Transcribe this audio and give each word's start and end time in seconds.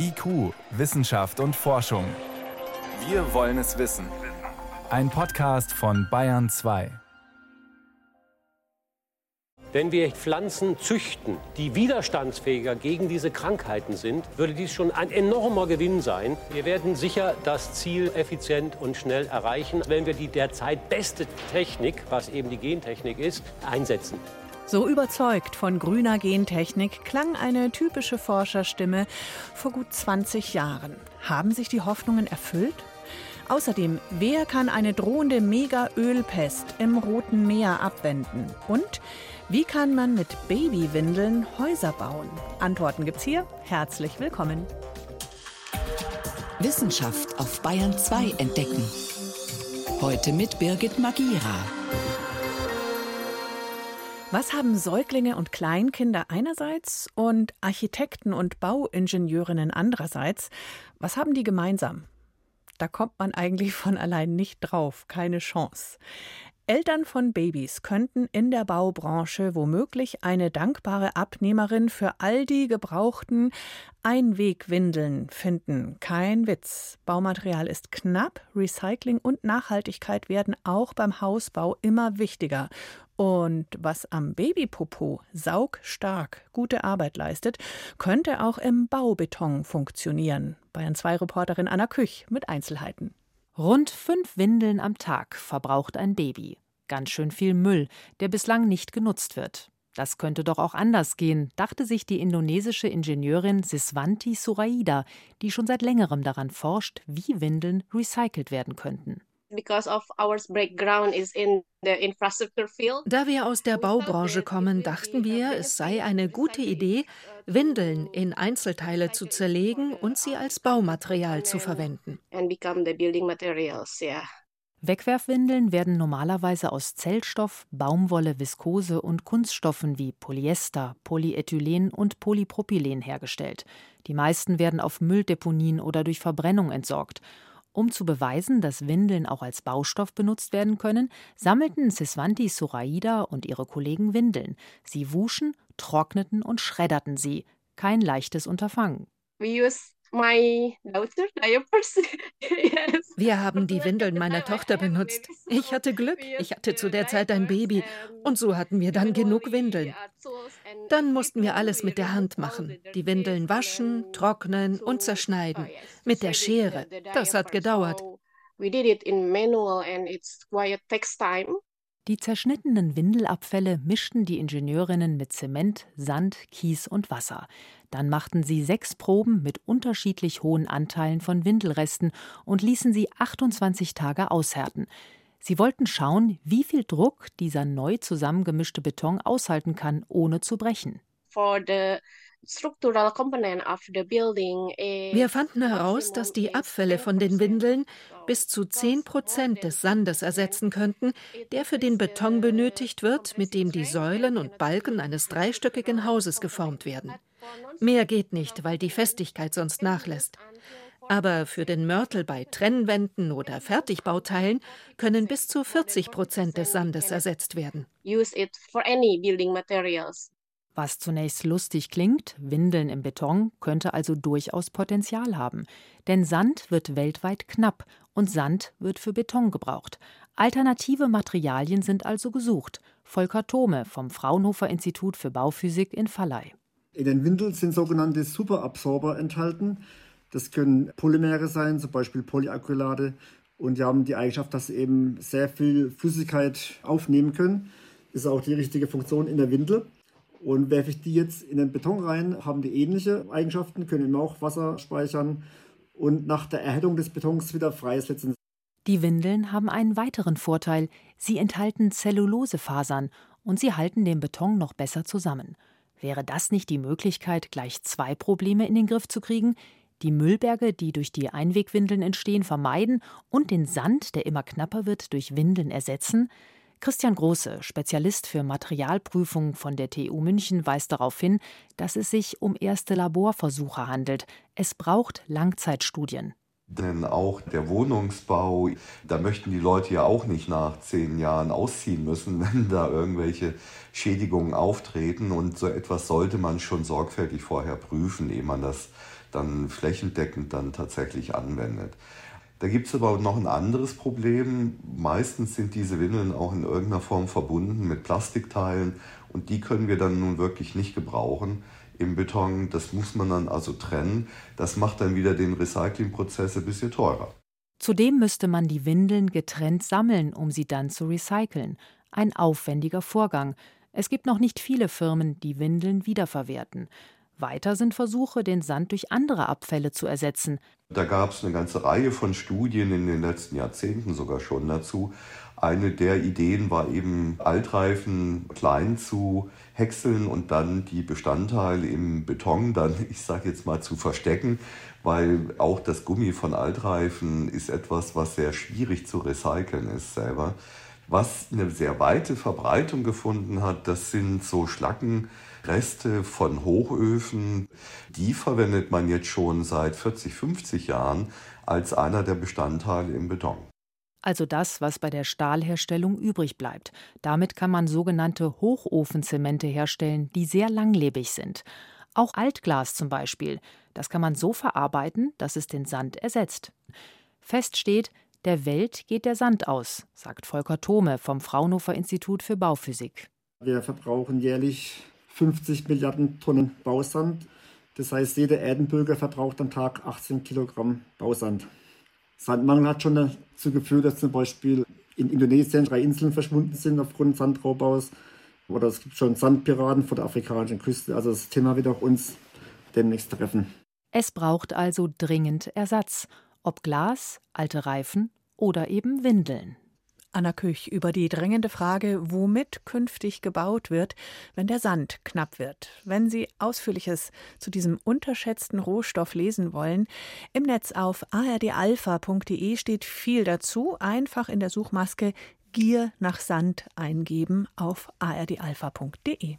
IQ, 0.00 0.54
Wissenschaft 0.70 1.40
und 1.40 1.56
Forschung. 1.56 2.04
Wir 3.08 3.34
wollen 3.34 3.58
es 3.58 3.78
wissen. 3.78 4.06
Ein 4.90 5.10
Podcast 5.10 5.72
von 5.72 6.06
Bayern 6.08 6.48
2. 6.48 6.90
Wenn 9.72 9.90
wir 9.90 10.12
Pflanzen 10.12 10.78
züchten, 10.78 11.36
die 11.56 11.74
widerstandsfähiger 11.74 12.76
gegen 12.76 13.08
diese 13.08 13.32
Krankheiten 13.32 13.96
sind, 13.96 14.24
würde 14.36 14.54
dies 14.54 14.72
schon 14.72 14.92
ein 14.92 15.10
enormer 15.10 15.66
Gewinn 15.66 16.00
sein. 16.00 16.36
Wir 16.52 16.64
werden 16.64 16.94
sicher 16.94 17.34
das 17.42 17.74
Ziel 17.74 18.12
effizient 18.14 18.76
und 18.80 18.96
schnell 18.96 19.26
erreichen, 19.26 19.82
wenn 19.88 20.06
wir 20.06 20.14
die 20.14 20.28
derzeit 20.28 20.88
beste 20.88 21.26
Technik, 21.50 22.04
was 22.08 22.28
eben 22.28 22.50
die 22.50 22.56
Gentechnik 22.56 23.18
ist, 23.18 23.42
einsetzen. 23.68 24.20
So 24.68 24.86
überzeugt 24.86 25.56
von 25.56 25.78
grüner 25.78 26.18
Gentechnik 26.18 27.02
klang 27.02 27.36
eine 27.36 27.70
typische 27.70 28.18
Forscherstimme 28.18 29.06
vor 29.54 29.72
gut 29.72 29.90
20 29.90 30.52
Jahren. 30.52 30.94
Haben 31.22 31.52
sich 31.52 31.70
die 31.70 31.80
Hoffnungen 31.80 32.26
erfüllt? 32.26 32.74
Außerdem, 33.48 33.98
wer 34.10 34.44
kann 34.44 34.68
eine 34.68 34.92
drohende 34.92 35.40
Mega-Ölpest 35.40 36.74
im 36.78 36.98
Roten 36.98 37.46
Meer 37.46 37.80
abwenden? 37.80 38.44
Und 38.68 39.00
wie 39.48 39.64
kann 39.64 39.94
man 39.94 40.14
mit 40.14 40.28
Babywindeln 40.48 41.46
Häuser 41.58 41.92
bauen? 41.92 42.28
Antworten 42.60 43.06
gibt's 43.06 43.22
hier. 43.22 43.46
Herzlich 43.64 44.20
willkommen. 44.20 44.66
Wissenschaft 46.58 47.38
auf 47.38 47.62
Bayern 47.62 47.96
2 47.96 48.34
entdecken. 48.36 48.84
Heute 50.02 50.34
mit 50.34 50.58
Birgit 50.58 50.98
Magira. 50.98 51.64
Was 54.30 54.52
haben 54.52 54.76
Säuglinge 54.76 55.36
und 55.36 55.52
Kleinkinder 55.52 56.26
einerseits 56.28 57.08
und 57.14 57.54
Architekten 57.62 58.34
und 58.34 58.60
Bauingenieurinnen 58.60 59.70
andererseits? 59.70 60.50
Was 60.98 61.16
haben 61.16 61.32
die 61.32 61.44
gemeinsam? 61.44 62.04
Da 62.76 62.88
kommt 62.88 63.18
man 63.18 63.32
eigentlich 63.32 63.72
von 63.72 63.96
allein 63.96 64.36
nicht 64.36 64.58
drauf, 64.60 65.06
keine 65.08 65.38
Chance. 65.38 65.96
Eltern 66.66 67.06
von 67.06 67.32
Babys 67.32 67.80
könnten 67.80 68.28
in 68.30 68.50
der 68.50 68.66
Baubranche 68.66 69.54
womöglich 69.54 70.22
eine 70.22 70.50
dankbare 70.50 71.16
Abnehmerin 71.16 71.88
für 71.88 72.12
all 72.18 72.44
die 72.44 72.68
gebrauchten 72.68 73.52
Einwegwindeln 74.02 75.30
finden. 75.30 75.96
Kein 76.00 76.46
Witz. 76.46 76.98
Baumaterial 77.06 77.66
ist 77.66 77.90
knapp, 77.90 78.42
Recycling 78.54 79.16
und 79.16 79.42
Nachhaltigkeit 79.42 80.28
werden 80.28 80.54
auch 80.64 80.92
beim 80.92 81.22
Hausbau 81.22 81.78
immer 81.80 82.18
wichtiger. 82.18 82.68
Und 83.18 83.66
was 83.76 84.06
am 84.12 84.34
Babypopo 84.34 85.20
saugstark 85.32 86.48
gute 86.52 86.84
Arbeit 86.84 87.16
leistet, 87.16 87.58
könnte 87.98 88.44
auch 88.44 88.58
im 88.58 88.86
Baubeton 88.86 89.64
funktionieren. 89.64 90.54
Bayern 90.72 90.94
2 90.94 91.16
Reporterin 91.16 91.66
Anna 91.66 91.88
Küch 91.88 92.26
mit 92.30 92.48
Einzelheiten. 92.48 93.12
Rund 93.58 93.90
fünf 93.90 94.36
Windeln 94.36 94.78
am 94.78 94.98
Tag 94.98 95.34
verbraucht 95.34 95.96
ein 95.96 96.14
Baby. 96.14 96.58
Ganz 96.86 97.10
schön 97.10 97.32
viel 97.32 97.54
Müll, 97.54 97.88
der 98.20 98.28
bislang 98.28 98.68
nicht 98.68 98.92
genutzt 98.92 99.34
wird. 99.34 99.72
Das 99.96 100.16
könnte 100.16 100.44
doch 100.44 100.58
auch 100.58 100.74
anders 100.74 101.16
gehen, 101.16 101.50
dachte 101.56 101.86
sich 101.86 102.06
die 102.06 102.20
indonesische 102.20 102.86
Ingenieurin 102.86 103.64
Siswanti 103.64 104.36
Suraida, 104.36 105.04
die 105.42 105.50
schon 105.50 105.66
seit 105.66 105.82
längerem 105.82 106.22
daran 106.22 106.50
forscht, 106.50 107.02
wie 107.08 107.40
Windeln 107.40 107.82
recycelt 107.92 108.52
werden 108.52 108.76
könnten. 108.76 109.22
Da 113.06 113.26
wir 113.26 113.46
aus 113.46 113.62
der 113.62 113.78
Baubranche 113.78 114.42
kommen, 114.42 114.82
dachten 114.82 115.24
wir, 115.24 115.52
es 115.52 115.76
sei 115.76 116.04
eine 116.04 116.28
gute 116.28 116.60
Idee, 116.60 117.06
Windeln 117.46 118.08
in 118.08 118.34
Einzelteile 118.34 119.10
zu 119.12 119.26
zerlegen 119.26 119.94
und 119.94 120.18
sie 120.18 120.36
als 120.36 120.60
Baumaterial 120.60 121.44
zu 121.44 121.58
verwenden. 121.58 122.18
Wegwerfwindeln 124.80 125.72
werden 125.72 125.96
normalerweise 125.96 126.70
aus 126.70 126.94
Zellstoff, 126.94 127.66
Baumwolle, 127.72 128.38
Viskose 128.38 129.02
und 129.02 129.24
Kunststoffen 129.24 129.98
wie 129.98 130.12
Polyester, 130.12 130.94
Polyethylen 131.02 131.90
und 131.90 132.20
Polypropylen 132.20 133.00
hergestellt. 133.00 133.64
Die 134.06 134.14
meisten 134.14 134.60
werden 134.60 134.78
auf 134.78 135.00
Mülldeponien 135.00 135.80
oder 135.80 136.04
durch 136.04 136.20
Verbrennung 136.20 136.70
entsorgt. 136.70 137.22
Um 137.78 137.92
zu 137.92 138.04
beweisen, 138.04 138.60
dass 138.60 138.88
Windeln 138.88 139.24
auch 139.24 139.40
als 139.40 139.62
Baustoff 139.62 140.12
benutzt 140.12 140.52
werden 140.52 140.78
können, 140.78 141.12
sammelten 141.36 141.92
Siswanti 141.92 142.48
Suraida 142.48 143.20
und 143.20 143.46
ihre 143.46 143.66
Kollegen 143.66 144.14
Windeln. 144.14 144.56
Sie 144.82 145.12
wuschen, 145.12 145.56
trockneten 145.76 146.42
und 146.42 146.60
schredderten 146.60 147.16
sie. 147.16 147.44
Kein 147.76 148.00
leichtes 148.00 148.48
Unterfangen. 148.48 149.06
Wir 153.16 153.42
haben 153.42 153.66
die 153.66 153.84
Windeln 153.84 154.16
meiner 154.16 154.44
Tochter 154.44 154.76
benutzt. 154.78 155.28
Ich 155.48 155.72
hatte 155.72 155.94
Glück. 155.94 156.18
Ich 156.38 156.52
hatte 156.52 156.74
zu 156.74 156.90
der 156.90 157.06
Zeit 157.06 157.30
ein 157.30 157.46
Baby. 157.46 157.84
Und 158.24 158.38
so 158.38 158.56
hatten 158.56 158.80
wir 158.80 158.92
dann 158.92 159.12
genug 159.12 159.52
Windeln. 159.52 159.94
Dann 160.88 161.12
mussten 161.12 161.42
wir 161.42 161.54
alles 161.54 161.82
mit 161.82 161.98
der 161.98 162.14
Hand 162.14 162.38
machen. 162.38 162.78
Die 162.94 163.06
Windeln 163.06 163.48
waschen, 163.48 164.12
trocknen 164.12 164.80
und 164.80 165.02
zerschneiden. 165.02 165.68
Mit 166.04 166.22
der 166.22 166.32
Schere. 166.32 166.86
Das 167.14 167.34
hat 167.34 167.52
gedauert. 167.52 168.02
Die 172.08 172.16
zerschnittenen 172.16 172.96
Windelabfälle 172.96 173.78
mischten 173.84 174.24
die 174.24 174.38
Ingenieurinnen 174.38 175.18
mit 175.18 175.30
Zement, 175.30 175.86
Sand, 175.94 176.38
Kies 176.50 176.88
und 176.88 177.10
Wasser. 177.10 177.46
Dann 177.90 178.08
machten 178.08 178.42
sie 178.42 178.64
sechs 178.64 178.94
Proben 178.94 179.42
mit 179.42 179.60
unterschiedlich 179.66 180.42
hohen 180.42 180.66
Anteilen 180.66 181.20
von 181.20 181.44
Windelresten 181.44 182.12
und 182.46 182.62
ließen 182.62 182.94
sie 182.94 183.10
28 183.18 183.92
Tage 183.92 184.30
aushärten. 184.30 184.86
Sie 185.38 185.58
wollten 185.58 185.86
schauen, 185.86 186.38
wie 186.44 186.64
viel 186.64 186.84
Druck 186.84 187.26
dieser 187.40 187.66
neu 187.66 187.98
zusammengemischte 187.98 188.80
Beton 188.80 189.20
aushalten 189.20 189.74
kann, 189.74 190.06
ohne 190.08 190.40
zu 190.40 190.56
brechen. 190.56 191.02
Wir 195.12 195.28
fanden 195.28 195.62
heraus, 195.62 196.12
dass 196.12 196.32
die 196.32 196.54
Abfälle 196.54 196.98
von 196.98 197.18
den 197.18 197.38
Windeln 197.40 197.84
bis 198.26 198.46
zu 198.46 198.64
10 198.64 199.04
Prozent 199.04 199.64
des 199.64 199.80
Sandes 199.80 200.22
ersetzen 200.22 200.70
könnten, 200.70 201.12
der 201.52 201.64
für 201.64 201.78
den 201.78 201.98
Beton 201.98 202.40
benötigt 202.40 203.02
wird, 203.02 203.36
mit 203.38 203.54
dem 203.54 203.72
die 203.72 203.84
Säulen 203.84 204.38
und 204.38 204.56
Balken 204.58 205.00
eines 205.00 205.28
dreistöckigen 205.28 206.04
Hauses 206.04 206.40
geformt 206.40 206.84
werden. 206.86 207.18
Mehr 207.80 208.06
geht 208.06 208.32
nicht, 208.32 208.64
weil 208.64 208.78
die 208.78 208.90
Festigkeit 208.90 209.54
sonst 209.54 209.82
nachlässt. 209.82 210.38
Aber 211.08 211.46
für 211.46 211.64
den 211.66 211.86
Mörtel 211.86 212.24
bei 212.24 212.44
Trennwänden 212.44 213.32
oder 213.32 213.60
Fertigbauteilen 213.60 214.60
können 214.96 215.26
bis 215.26 215.48
zu 215.48 215.64
40 215.64 216.10
Prozent 216.10 216.56
des 216.58 216.72
Sandes 216.72 217.10
ersetzt 217.10 217.56
werden. 217.56 217.86
Was 220.78 221.00
zunächst 221.00 221.42
lustig 221.42 221.90
klingt, 221.90 222.36
Windeln 222.38 222.88
im 222.88 223.02
Beton, 223.02 223.50
könnte 223.58 223.94
also 223.94 224.14
durchaus 224.14 224.70
Potenzial 224.70 225.36
haben. 225.36 225.64
Denn 226.06 226.24
Sand 226.24 226.70
wird 226.70 226.94
weltweit 226.94 227.48
knapp 227.48 227.84
und 228.14 228.30
Sand 228.30 228.74
wird 228.78 229.00
für 229.00 229.12
Beton 229.12 229.50
gebraucht. 229.50 229.98
Alternative 230.36 231.08
Materialien 231.08 231.82
sind 231.82 232.06
also 232.06 232.30
gesucht. 232.30 232.80
Volker 233.02 233.44
Thome 233.44 233.86
vom 233.86 234.08
Fraunhofer 234.08 234.70
Institut 234.70 235.16
für 235.16 235.32
Bauphysik 235.32 235.92
in 235.92 236.06
Valley. 236.06 236.54
In 236.92 237.06
den 237.06 237.24
Windeln 237.24 237.54
sind 237.54 237.74
sogenannte 237.74 238.22
Superabsorber 238.22 239.18
enthalten. 239.18 239.78
Das 240.30 240.52
können 240.52 240.92
Polymere 240.94 241.48
sein, 241.48 241.80
zum 241.80 241.90
Beispiel 241.90 242.22
Polyacrylate. 242.22 243.14
Und 243.56 243.78
die 243.78 243.82
haben 243.82 244.04
die 244.04 244.14
Eigenschaft, 244.14 244.54
dass 244.54 244.68
sie 244.68 244.76
eben 244.76 245.16
sehr 245.18 245.48
viel 245.48 245.90
Flüssigkeit 245.90 246.78
aufnehmen 246.84 247.32
können. 247.32 247.72
Ist 248.12 248.26
auch 248.28 248.42
die 248.42 248.54
richtige 248.54 248.86
Funktion 248.86 249.26
in 249.26 249.38
der 249.38 249.50
Windel. 249.50 249.84
Und 250.40 250.70
werfe 250.70 250.90
ich 250.90 251.00
die 251.00 251.14
jetzt 251.14 251.42
in 251.42 251.58
den 251.58 251.72
Beton 251.72 252.04
rein, 252.04 252.44
haben 252.44 252.62
die 252.62 252.80
ähnliche 252.80 253.26
Eigenschaften, 253.30 253.86
können 253.86 254.06
immer 254.06 254.20
auch 254.20 254.40
Wasser 254.40 254.78
speichern 254.78 255.42
und 255.92 256.26
nach 256.26 256.46
der 256.46 256.62
Erhittung 256.62 256.96
des 256.96 257.10
Betons 257.10 257.54
wieder 257.54 257.72
freisetzen. 257.72 258.34
Die 258.86 259.02
Windeln 259.02 259.52
haben 259.52 259.68
einen 259.68 259.96
weiteren 259.96 260.36
Vorteil. 260.36 260.88
Sie 261.16 261.38
enthalten 261.38 261.90
Zellulosefasern 261.90 263.10
und 263.42 263.58
sie 263.58 263.74
halten 263.74 264.04
den 264.04 264.20
Beton 264.20 264.56
noch 264.56 264.72
besser 264.72 265.04
zusammen. 265.04 265.56
Wäre 266.00 266.24
das 266.24 266.52
nicht 266.52 266.70
die 266.70 266.78
Möglichkeit, 266.78 267.50
gleich 267.50 267.82
zwei 267.82 268.14
Probleme 268.14 268.66
in 268.66 268.74
den 268.74 268.86
Griff 268.86 269.08
zu 269.08 269.20
kriegen? 269.20 269.56
Die 270.02 270.12
Müllberge, 270.12 270.72
die 270.72 270.92
durch 270.92 271.10
die 271.10 271.28
Einwegwindeln 271.30 272.02
entstehen, 272.02 272.44
vermeiden 272.44 273.02
und 273.30 273.50
den 273.50 273.66
Sand, 273.66 274.14
der 274.14 274.26
immer 274.26 274.44
knapper 274.44 274.86
wird, 274.86 275.12
durch 275.12 275.36
Windeln 275.36 275.72
ersetzen? 275.72 276.30
Christian 276.80 277.14
Große, 277.14 277.58
Spezialist 277.60 278.26
für 278.26 278.42
Materialprüfung 278.42 279.54
von 279.54 279.74
der 279.74 279.90
TU 279.90 280.20
München, 280.20 280.64
weist 280.64 280.92
darauf 280.92 281.18
hin, 281.18 281.40
dass 281.76 281.96
es 281.96 282.10
sich 282.10 282.40
um 282.40 282.56
erste 282.58 282.94
Laborversuche 282.94 283.88
handelt. 283.88 284.26
Es 284.54 284.74
braucht 284.74 285.22
Langzeitstudien. 285.26 286.34
Denn 286.70 287.04
auch 287.04 287.40
der 287.40 287.68
Wohnungsbau, 287.68 288.68
da 289.02 289.18
möchten 289.18 289.50
die 289.50 289.58
Leute 289.58 289.94
ja 289.94 290.02
auch 290.02 290.26
nicht 290.26 290.48
nach 290.50 290.78
zehn 290.80 291.18
Jahren 291.18 291.50
ausziehen 291.50 292.04
müssen, 292.04 292.40
wenn 292.52 292.68
da 292.68 292.88
irgendwelche 292.88 293.54
Schädigungen 293.92 294.54
auftreten. 294.54 295.32
Und 295.32 295.58
so 295.58 295.66
etwas 295.66 296.06
sollte 296.06 296.38
man 296.38 296.60
schon 296.60 296.84
sorgfältig 296.84 297.42
vorher 297.42 297.76
prüfen, 297.76 298.30
ehe 298.30 298.42
man 298.42 298.62
das 298.62 298.90
dann 299.32 299.68
flächendeckend 299.68 300.52
dann 300.52 300.72
tatsächlich 300.72 301.34
anwendet. 301.34 301.94
Da 302.58 302.66
gibt 302.66 302.88
es 302.88 302.94
aber 302.94 303.18
noch 303.18 303.36
ein 303.36 303.46
anderes 303.46 303.94
Problem. 303.94 304.78
Meistens 304.96 305.54
sind 305.54 305.74
diese 305.74 306.00
Windeln 306.00 306.32
auch 306.32 306.52
in 306.52 306.64
irgendeiner 306.64 307.00
Form 307.00 307.28
verbunden 307.28 307.86
mit 307.86 308.02
Plastikteilen 308.02 308.94
und 309.28 309.48
die 309.48 309.60
können 309.60 309.86
wir 309.86 309.96
dann 309.96 310.18
nun 310.18 310.38
wirklich 310.38 310.74
nicht 310.74 310.94
gebrauchen 310.94 311.62
im 311.98 312.16
Beton. 312.16 312.68
Das 312.70 312.92
muss 312.92 313.14
man 313.14 313.30
dann 313.30 313.48
also 313.48 313.72
trennen. 313.72 314.28
Das 314.56 314.76
macht 314.76 315.00
dann 315.00 315.14
wieder 315.14 315.34
den 315.34 315.54
Recyclingprozess 315.54 316.56
ein 316.56 316.64
bisschen 316.64 316.90
teurer. 316.90 317.32
Zudem 317.78 318.18
müsste 318.18 318.48
man 318.48 318.66
die 318.66 318.84
Windeln 318.84 319.30
getrennt 319.30 319.84
sammeln, 319.84 320.32
um 320.32 320.50
sie 320.50 320.64
dann 320.64 320.90
zu 320.90 321.06
recyceln. 321.06 321.76
Ein 322.10 322.34
aufwendiger 322.34 323.02
Vorgang. 323.02 323.54
Es 323.92 324.08
gibt 324.08 324.26
noch 324.26 324.40
nicht 324.40 324.58
viele 324.58 324.88
Firmen, 324.88 325.38
die 325.40 325.58
Windeln 325.58 326.06
wiederverwerten. 326.06 326.88
Weiter 327.40 327.76
sind 327.76 327.94
Versuche, 327.94 328.44
den 328.44 328.62
Sand 328.62 328.92
durch 328.92 329.12
andere 329.12 329.48
Abfälle 329.48 329.90
zu 329.90 330.06
ersetzen. 330.06 330.58
Da 330.90 331.04
gab 331.04 331.30
es 331.30 331.44
eine 331.44 331.52
ganze 331.52 331.84
Reihe 331.84 332.10
von 332.10 332.34
Studien 332.34 332.92
in 332.92 333.06
den 333.06 333.20
letzten 333.20 333.56
Jahrzehnten 333.56 334.14
sogar 334.14 334.40
schon 334.40 334.66
dazu. 334.68 335.12
Eine 335.56 335.90
der 335.90 336.22
Ideen 336.22 336.70
war 336.70 336.88
eben, 336.88 337.36
Altreifen 337.38 338.46
klein 338.54 338.96
zu 338.96 339.50
häckseln 339.72 340.26
und 340.26 340.50
dann 340.50 340.84
die 340.84 341.02
Bestandteile 341.02 341.86
im 341.86 342.24
Beton 342.24 342.74
dann, 342.74 342.94
ich 343.10 343.20
sage 343.20 343.48
jetzt 343.48 343.66
mal, 343.66 343.82
zu 343.82 343.96
verstecken, 343.96 344.58
weil 345.02 345.54
auch 345.58 345.80
das 345.80 346.04
Gummi 346.04 346.32
von 346.32 346.54
Altreifen 346.54 347.48
ist 347.48 347.70
etwas, 347.70 348.14
was 348.14 348.36
sehr 348.36 348.52
schwierig 348.52 349.06
zu 349.06 349.18
recyceln 349.18 349.90
ist 349.90 350.14
selber. 350.14 350.54
Was 351.08 351.46
eine 351.52 351.70
sehr 351.70 351.98
weite 351.98 352.36
Verbreitung 352.36 353.02
gefunden 353.02 353.62
hat, 353.62 353.88
das 353.88 354.10
sind 354.10 354.44
so 354.44 354.66
Schlackenreste 355.62 356.24
von 356.24 356.64
Hochöfen. 356.64 357.68
Die 358.10 358.34
verwendet 358.34 358.90
man 358.90 359.08
jetzt 359.08 359.26
schon 359.26 359.64
seit 359.64 359.96
40, 359.96 360.32
50 360.32 360.86
Jahren 360.86 361.28
als 361.66 361.92
einer 361.92 362.22
der 362.22 362.34
Bestandteile 362.34 363.12
im 363.12 363.28
Beton 363.28 363.58
also 364.20 364.44
das, 364.44 364.82
was 364.82 364.98
bei 364.98 365.08
der 365.08 365.24
Stahlherstellung 365.24 366.18
übrig 366.18 366.58
bleibt. 366.58 366.92
Damit 367.22 367.56
kann 367.56 367.70
man 367.70 367.86
sogenannte 367.86 368.60
Hochofenzemente 368.60 369.66
herstellen, 369.68 370.28
die 370.34 370.44
sehr 370.44 370.68
langlebig 370.68 371.30
sind. 371.30 371.62
Auch 372.14 372.34
Altglas 372.34 372.94
zum 372.94 373.08
Beispiel, 373.08 373.58
das 373.94 374.10
kann 374.10 374.20
man 374.20 374.34
so 374.34 374.52
verarbeiten, 374.52 375.32
dass 375.38 375.56
es 375.56 375.66
den 375.66 375.86
Sand 375.86 376.16
ersetzt. 376.16 376.72
Fest 377.40 377.78
steht, 377.78 378.10
der 378.44 378.66
Welt 378.66 379.06
geht 379.06 379.24
der 379.24 379.36
Sand 379.36 379.66
aus, 379.66 380.06
sagt 380.14 380.44
Volker 380.44 380.80
Thome 380.80 381.16
vom 381.16 381.40
Fraunhofer 381.40 381.94
Institut 381.94 382.42
für 382.42 382.56
Bauphysik. 382.56 383.30
Wir 383.60 383.82
verbrauchen 383.82 384.40
jährlich 384.40 385.04
50 385.38 385.88
Milliarden 385.88 386.40
Tonnen 386.40 386.72
Bausand. 386.82 387.46
Das 387.94 388.10
heißt, 388.10 388.36
jeder 388.36 388.58
Erdenbürger 388.58 389.14
verbraucht 389.14 389.60
am 389.60 389.70
Tag 389.70 390.04
18 390.04 390.42
Kilogramm 390.42 391.02
Bausand. 391.16 391.64
Sandmangel 392.36 392.88
hat 392.88 393.02
schon 393.02 393.14
dazu 393.14 393.70
geführt, 393.70 394.04
dass 394.04 394.16
zum 394.18 394.32
Beispiel 394.32 394.84
in 395.16 395.30
Indonesien 395.30 395.84
drei 395.84 396.00
Inseln 396.00 396.32
verschwunden 396.32 396.74
sind 396.74 396.98
aufgrund 396.98 397.36
Sandraubaus. 397.36 398.10
Oder 398.68 398.88
es 398.88 399.00
gibt 399.00 399.16
schon 399.16 399.36
Sandpiraten 399.36 400.04
vor 400.04 400.16
der 400.16 400.24
afrikanischen 400.24 400.80
Küste. 400.80 401.14
Also 401.14 401.30
das 401.30 401.48
Thema 401.48 401.76
wird 401.76 401.86
auch 401.86 402.02
uns 402.02 402.36
demnächst 402.96 403.30
treffen. 403.30 403.72
Es 404.10 404.32
braucht 404.32 404.72
also 404.72 405.08
dringend 405.18 405.68
Ersatz. 405.76 406.26
Ob 406.64 406.82
Glas, 406.82 407.40
alte 407.52 407.86
Reifen 407.86 408.30
oder 408.56 408.90
eben 408.90 409.22
Windeln. 409.22 409.76
Anna 410.32 410.52
Küch 410.52 410.88
über 410.88 411.12
die 411.12 411.28
drängende 411.28 411.68
Frage, 411.68 412.20
womit 412.30 412.84
künftig 412.84 413.42
gebaut 413.42 413.90
wird, 413.90 414.14
wenn 414.54 414.66
der 414.66 414.78
Sand 414.78 415.20
knapp 415.24 415.58
wird. 415.58 415.90
Wenn 416.04 416.28
Sie 416.30 416.48
Ausführliches 416.58 417.30
zu 417.58 417.70
diesem 417.70 417.98
unterschätzten 418.04 418.78
Rohstoff 418.78 419.34
lesen 419.34 419.72
wollen, 419.72 420.06
im 420.52 420.64
Netz 420.64 420.92
auf 420.92 421.24
ardalpha.de 421.30 422.76
steht 422.76 423.04
viel 423.04 423.44
dazu. 423.44 423.96
Einfach 423.98 424.48
in 424.48 424.60
der 424.60 424.70
Suchmaske 424.70 425.32
Gier 425.72 426.12
nach 426.18 426.40
Sand 426.40 426.86
eingeben 426.96 427.68
auf 427.76 428.08
ardalpha.de. 428.18 429.58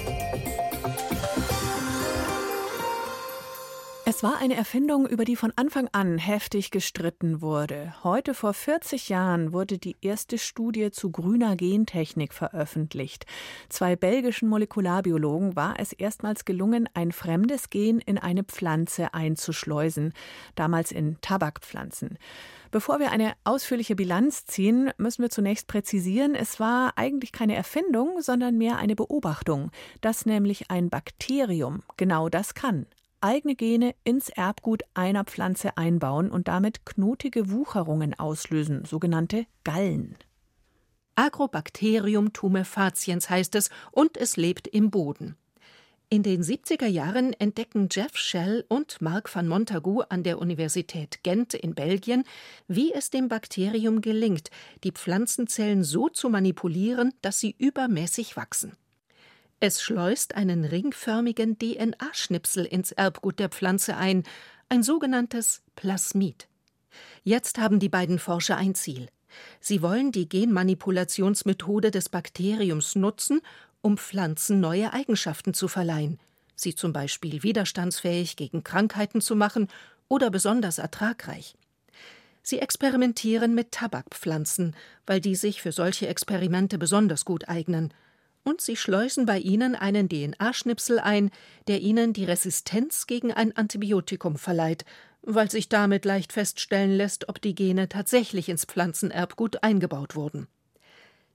Es 4.03 4.23
war 4.23 4.39
eine 4.39 4.55
Erfindung, 4.55 5.05
über 5.05 5.25
die 5.25 5.35
von 5.35 5.53
Anfang 5.55 5.87
an 5.91 6.17
heftig 6.17 6.71
gestritten 6.71 7.39
wurde. 7.39 7.93
Heute 8.03 8.33
vor 8.33 8.55
40 8.55 9.09
Jahren 9.09 9.53
wurde 9.53 9.77
die 9.77 9.95
erste 10.01 10.39
Studie 10.39 10.89
zu 10.89 11.11
grüner 11.11 11.55
Gentechnik 11.55 12.33
veröffentlicht. 12.33 13.27
Zwei 13.69 13.95
belgischen 13.95 14.49
Molekularbiologen 14.49 15.55
war 15.55 15.75
es 15.77 15.93
erstmals 15.93 16.45
gelungen, 16.45 16.89
ein 16.95 17.11
fremdes 17.11 17.69
Gen 17.69 17.99
in 17.99 18.17
eine 18.17 18.43
Pflanze 18.43 19.13
einzuschleusen, 19.13 20.13
damals 20.55 20.91
in 20.91 21.21
Tabakpflanzen. 21.21 22.17
Bevor 22.71 22.99
wir 22.99 23.11
eine 23.11 23.33
ausführliche 23.43 23.95
Bilanz 23.95 24.45
ziehen, 24.45 24.89
müssen 24.97 25.21
wir 25.21 25.29
zunächst 25.29 25.67
präzisieren, 25.67 26.33
es 26.33 26.59
war 26.59 26.93
eigentlich 26.95 27.31
keine 27.31 27.55
Erfindung, 27.55 28.19
sondern 28.21 28.57
mehr 28.57 28.77
eine 28.77 28.95
Beobachtung, 28.95 29.69
dass 30.01 30.25
nämlich 30.25 30.71
ein 30.71 30.89
Bakterium 30.89 31.83
genau 31.97 32.29
das 32.29 32.55
kann 32.55 32.87
eigene 33.21 33.55
Gene 33.55 33.95
ins 34.03 34.29
Erbgut 34.29 34.83
einer 34.93 35.23
Pflanze 35.23 35.77
einbauen 35.77 36.29
und 36.29 36.47
damit 36.47 36.85
knotige 36.85 37.51
Wucherungen 37.51 38.17
auslösen, 38.17 38.85
sogenannte 38.85 39.45
Gallen. 39.63 40.17
Agrobacterium 41.15 42.33
tumefaciens 42.33 43.29
heißt 43.29 43.55
es 43.55 43.69
und 43.91 44.17
es 44.17 44.37
lebt 44.37 44.67
im 44.67 44.89
Boden. 44.89 45.35
In 46.13 46.23
den 46.23 46.43
70er 46.43 46.87
Jahren 46.87 47.31
entdecken 47.31 47.87
Jeff 47.89 48.17
Shell 48.17 48.65
und 48.67 49.01
Marc 49.01 49.33
van 49.33 49.47
Montagu 49.47 50.01
an 50.09 50.23
der 50.23 50.39
Universität 50.39 51.23
Gent 51.23 51.53
in 51.53 51.73
Belgien, 51.73 52.25
wie 52.67 52.91
es 52.91 53.11
dem 53.11 53.29
Bakterium 53.29 54.01
gelingt, 54.01 54.49
die 54.83 54.91
Pflanzenzellen 54.91 55.85
so 55.85 56.09
zu 56.09 56.29
manipulieren, 56.29 57.13
dass 57.21 57.39
sie 57.39 57.55
übermäßig 57.57 58.35
wachsen. 58.35 58.73
Es 59.63 59.79
schleust 59.79 60.33
einen 60.33 60.65
ringförmigen 60.65 61.59
DNA-Schnipsel 61.59 62.65
ins 62.65 62.91
Erbgut 62.93 63.37
der 63.37 63.49
Pflanze 63.49 63.95
ein, 63.95 64.23
ein 64.69 64.81
sogenanntes 64.81 65.61
Plasmid. 65.75 66.47
Jetzt 67.23 67.59
haben 67.59 67.77
die 67.77 67.87
beiden 67.87 68.17
Forscher 68.17 68.57
ein 68.57 68.73
Ziel. 68.73 69.07
Sie 69.59 69.83
wollen 69.83 70.11
die 70.11 70.27
Genmanipulationsmethode 70.27 71.91
des 71.91 72.09
Bakteriums 72.09 72.95
nutzen, 72.95 73.41
um 73.81 73.99
Pflanzen 73.99 74.61
neue 74.61 74.93
Eigenschaften 74.93 75.53
zu 75.53 75.67
verleihen, 75.67 76.19
sie 76.55 76.73
zum 76.73 76.91
Beispiel 76.91 77.43
widerstandsfähig 77.43 78.37
gegen 78.37 78.63
Krankheiten 78.63 79.21
zu 79.21 79.35
machen 79.35 79.67
oder 80.07 80.31
besonders 80.31 80.79
ertragreich. 80.79 81.53
Sie 82.41 82.57
experimentieren 82.57 83.53
mit 83.53 83.71
Tabakpflanzen, 83.71 84.75
weil 85.05 85.21
die 85.21 85.35
sich 85.35 85.61
für 85.61 85.71
solche 85.71 86.07
Experimente 86.07 86.79
besonders 86.79 87.25
gut 87.25 87.47
eignen 87.47 87.93
und 88.43 88.61
sie 88.61 88.75
schleusen 88.75 89.25
bei 89.25 89.39
ihnen 89.39 89.75
einen 89.75 90.09
DNA-Schnipsel 90.09 90.99
ein, 90.99 91.31
der 91.67 91.81
ihnen 91.81 92.13
die 92.13 92.25
Resistenz 92.25 93.07
gegen 93.07 93.31
ein 93.31 93.55
Antibiotikum 93.55 94.37
verleiht, 94.37 94.85
weil 95.21 95.51
sich 95.51 95.69
damit 95.69 96.05
leicht 96.05 96.33
feststellen 96.33 96.91
lässt, 96.91 97.29
ob 97.29 97.41
die 97.41 97.55
Gene 97.55 97.89
tatsächlich 97.89 98.49
ins 98.49 98.65
Pflanzenerbgut 98.65 99.63
eingebaut 99.63 100.15
wurden. 100.15 100.47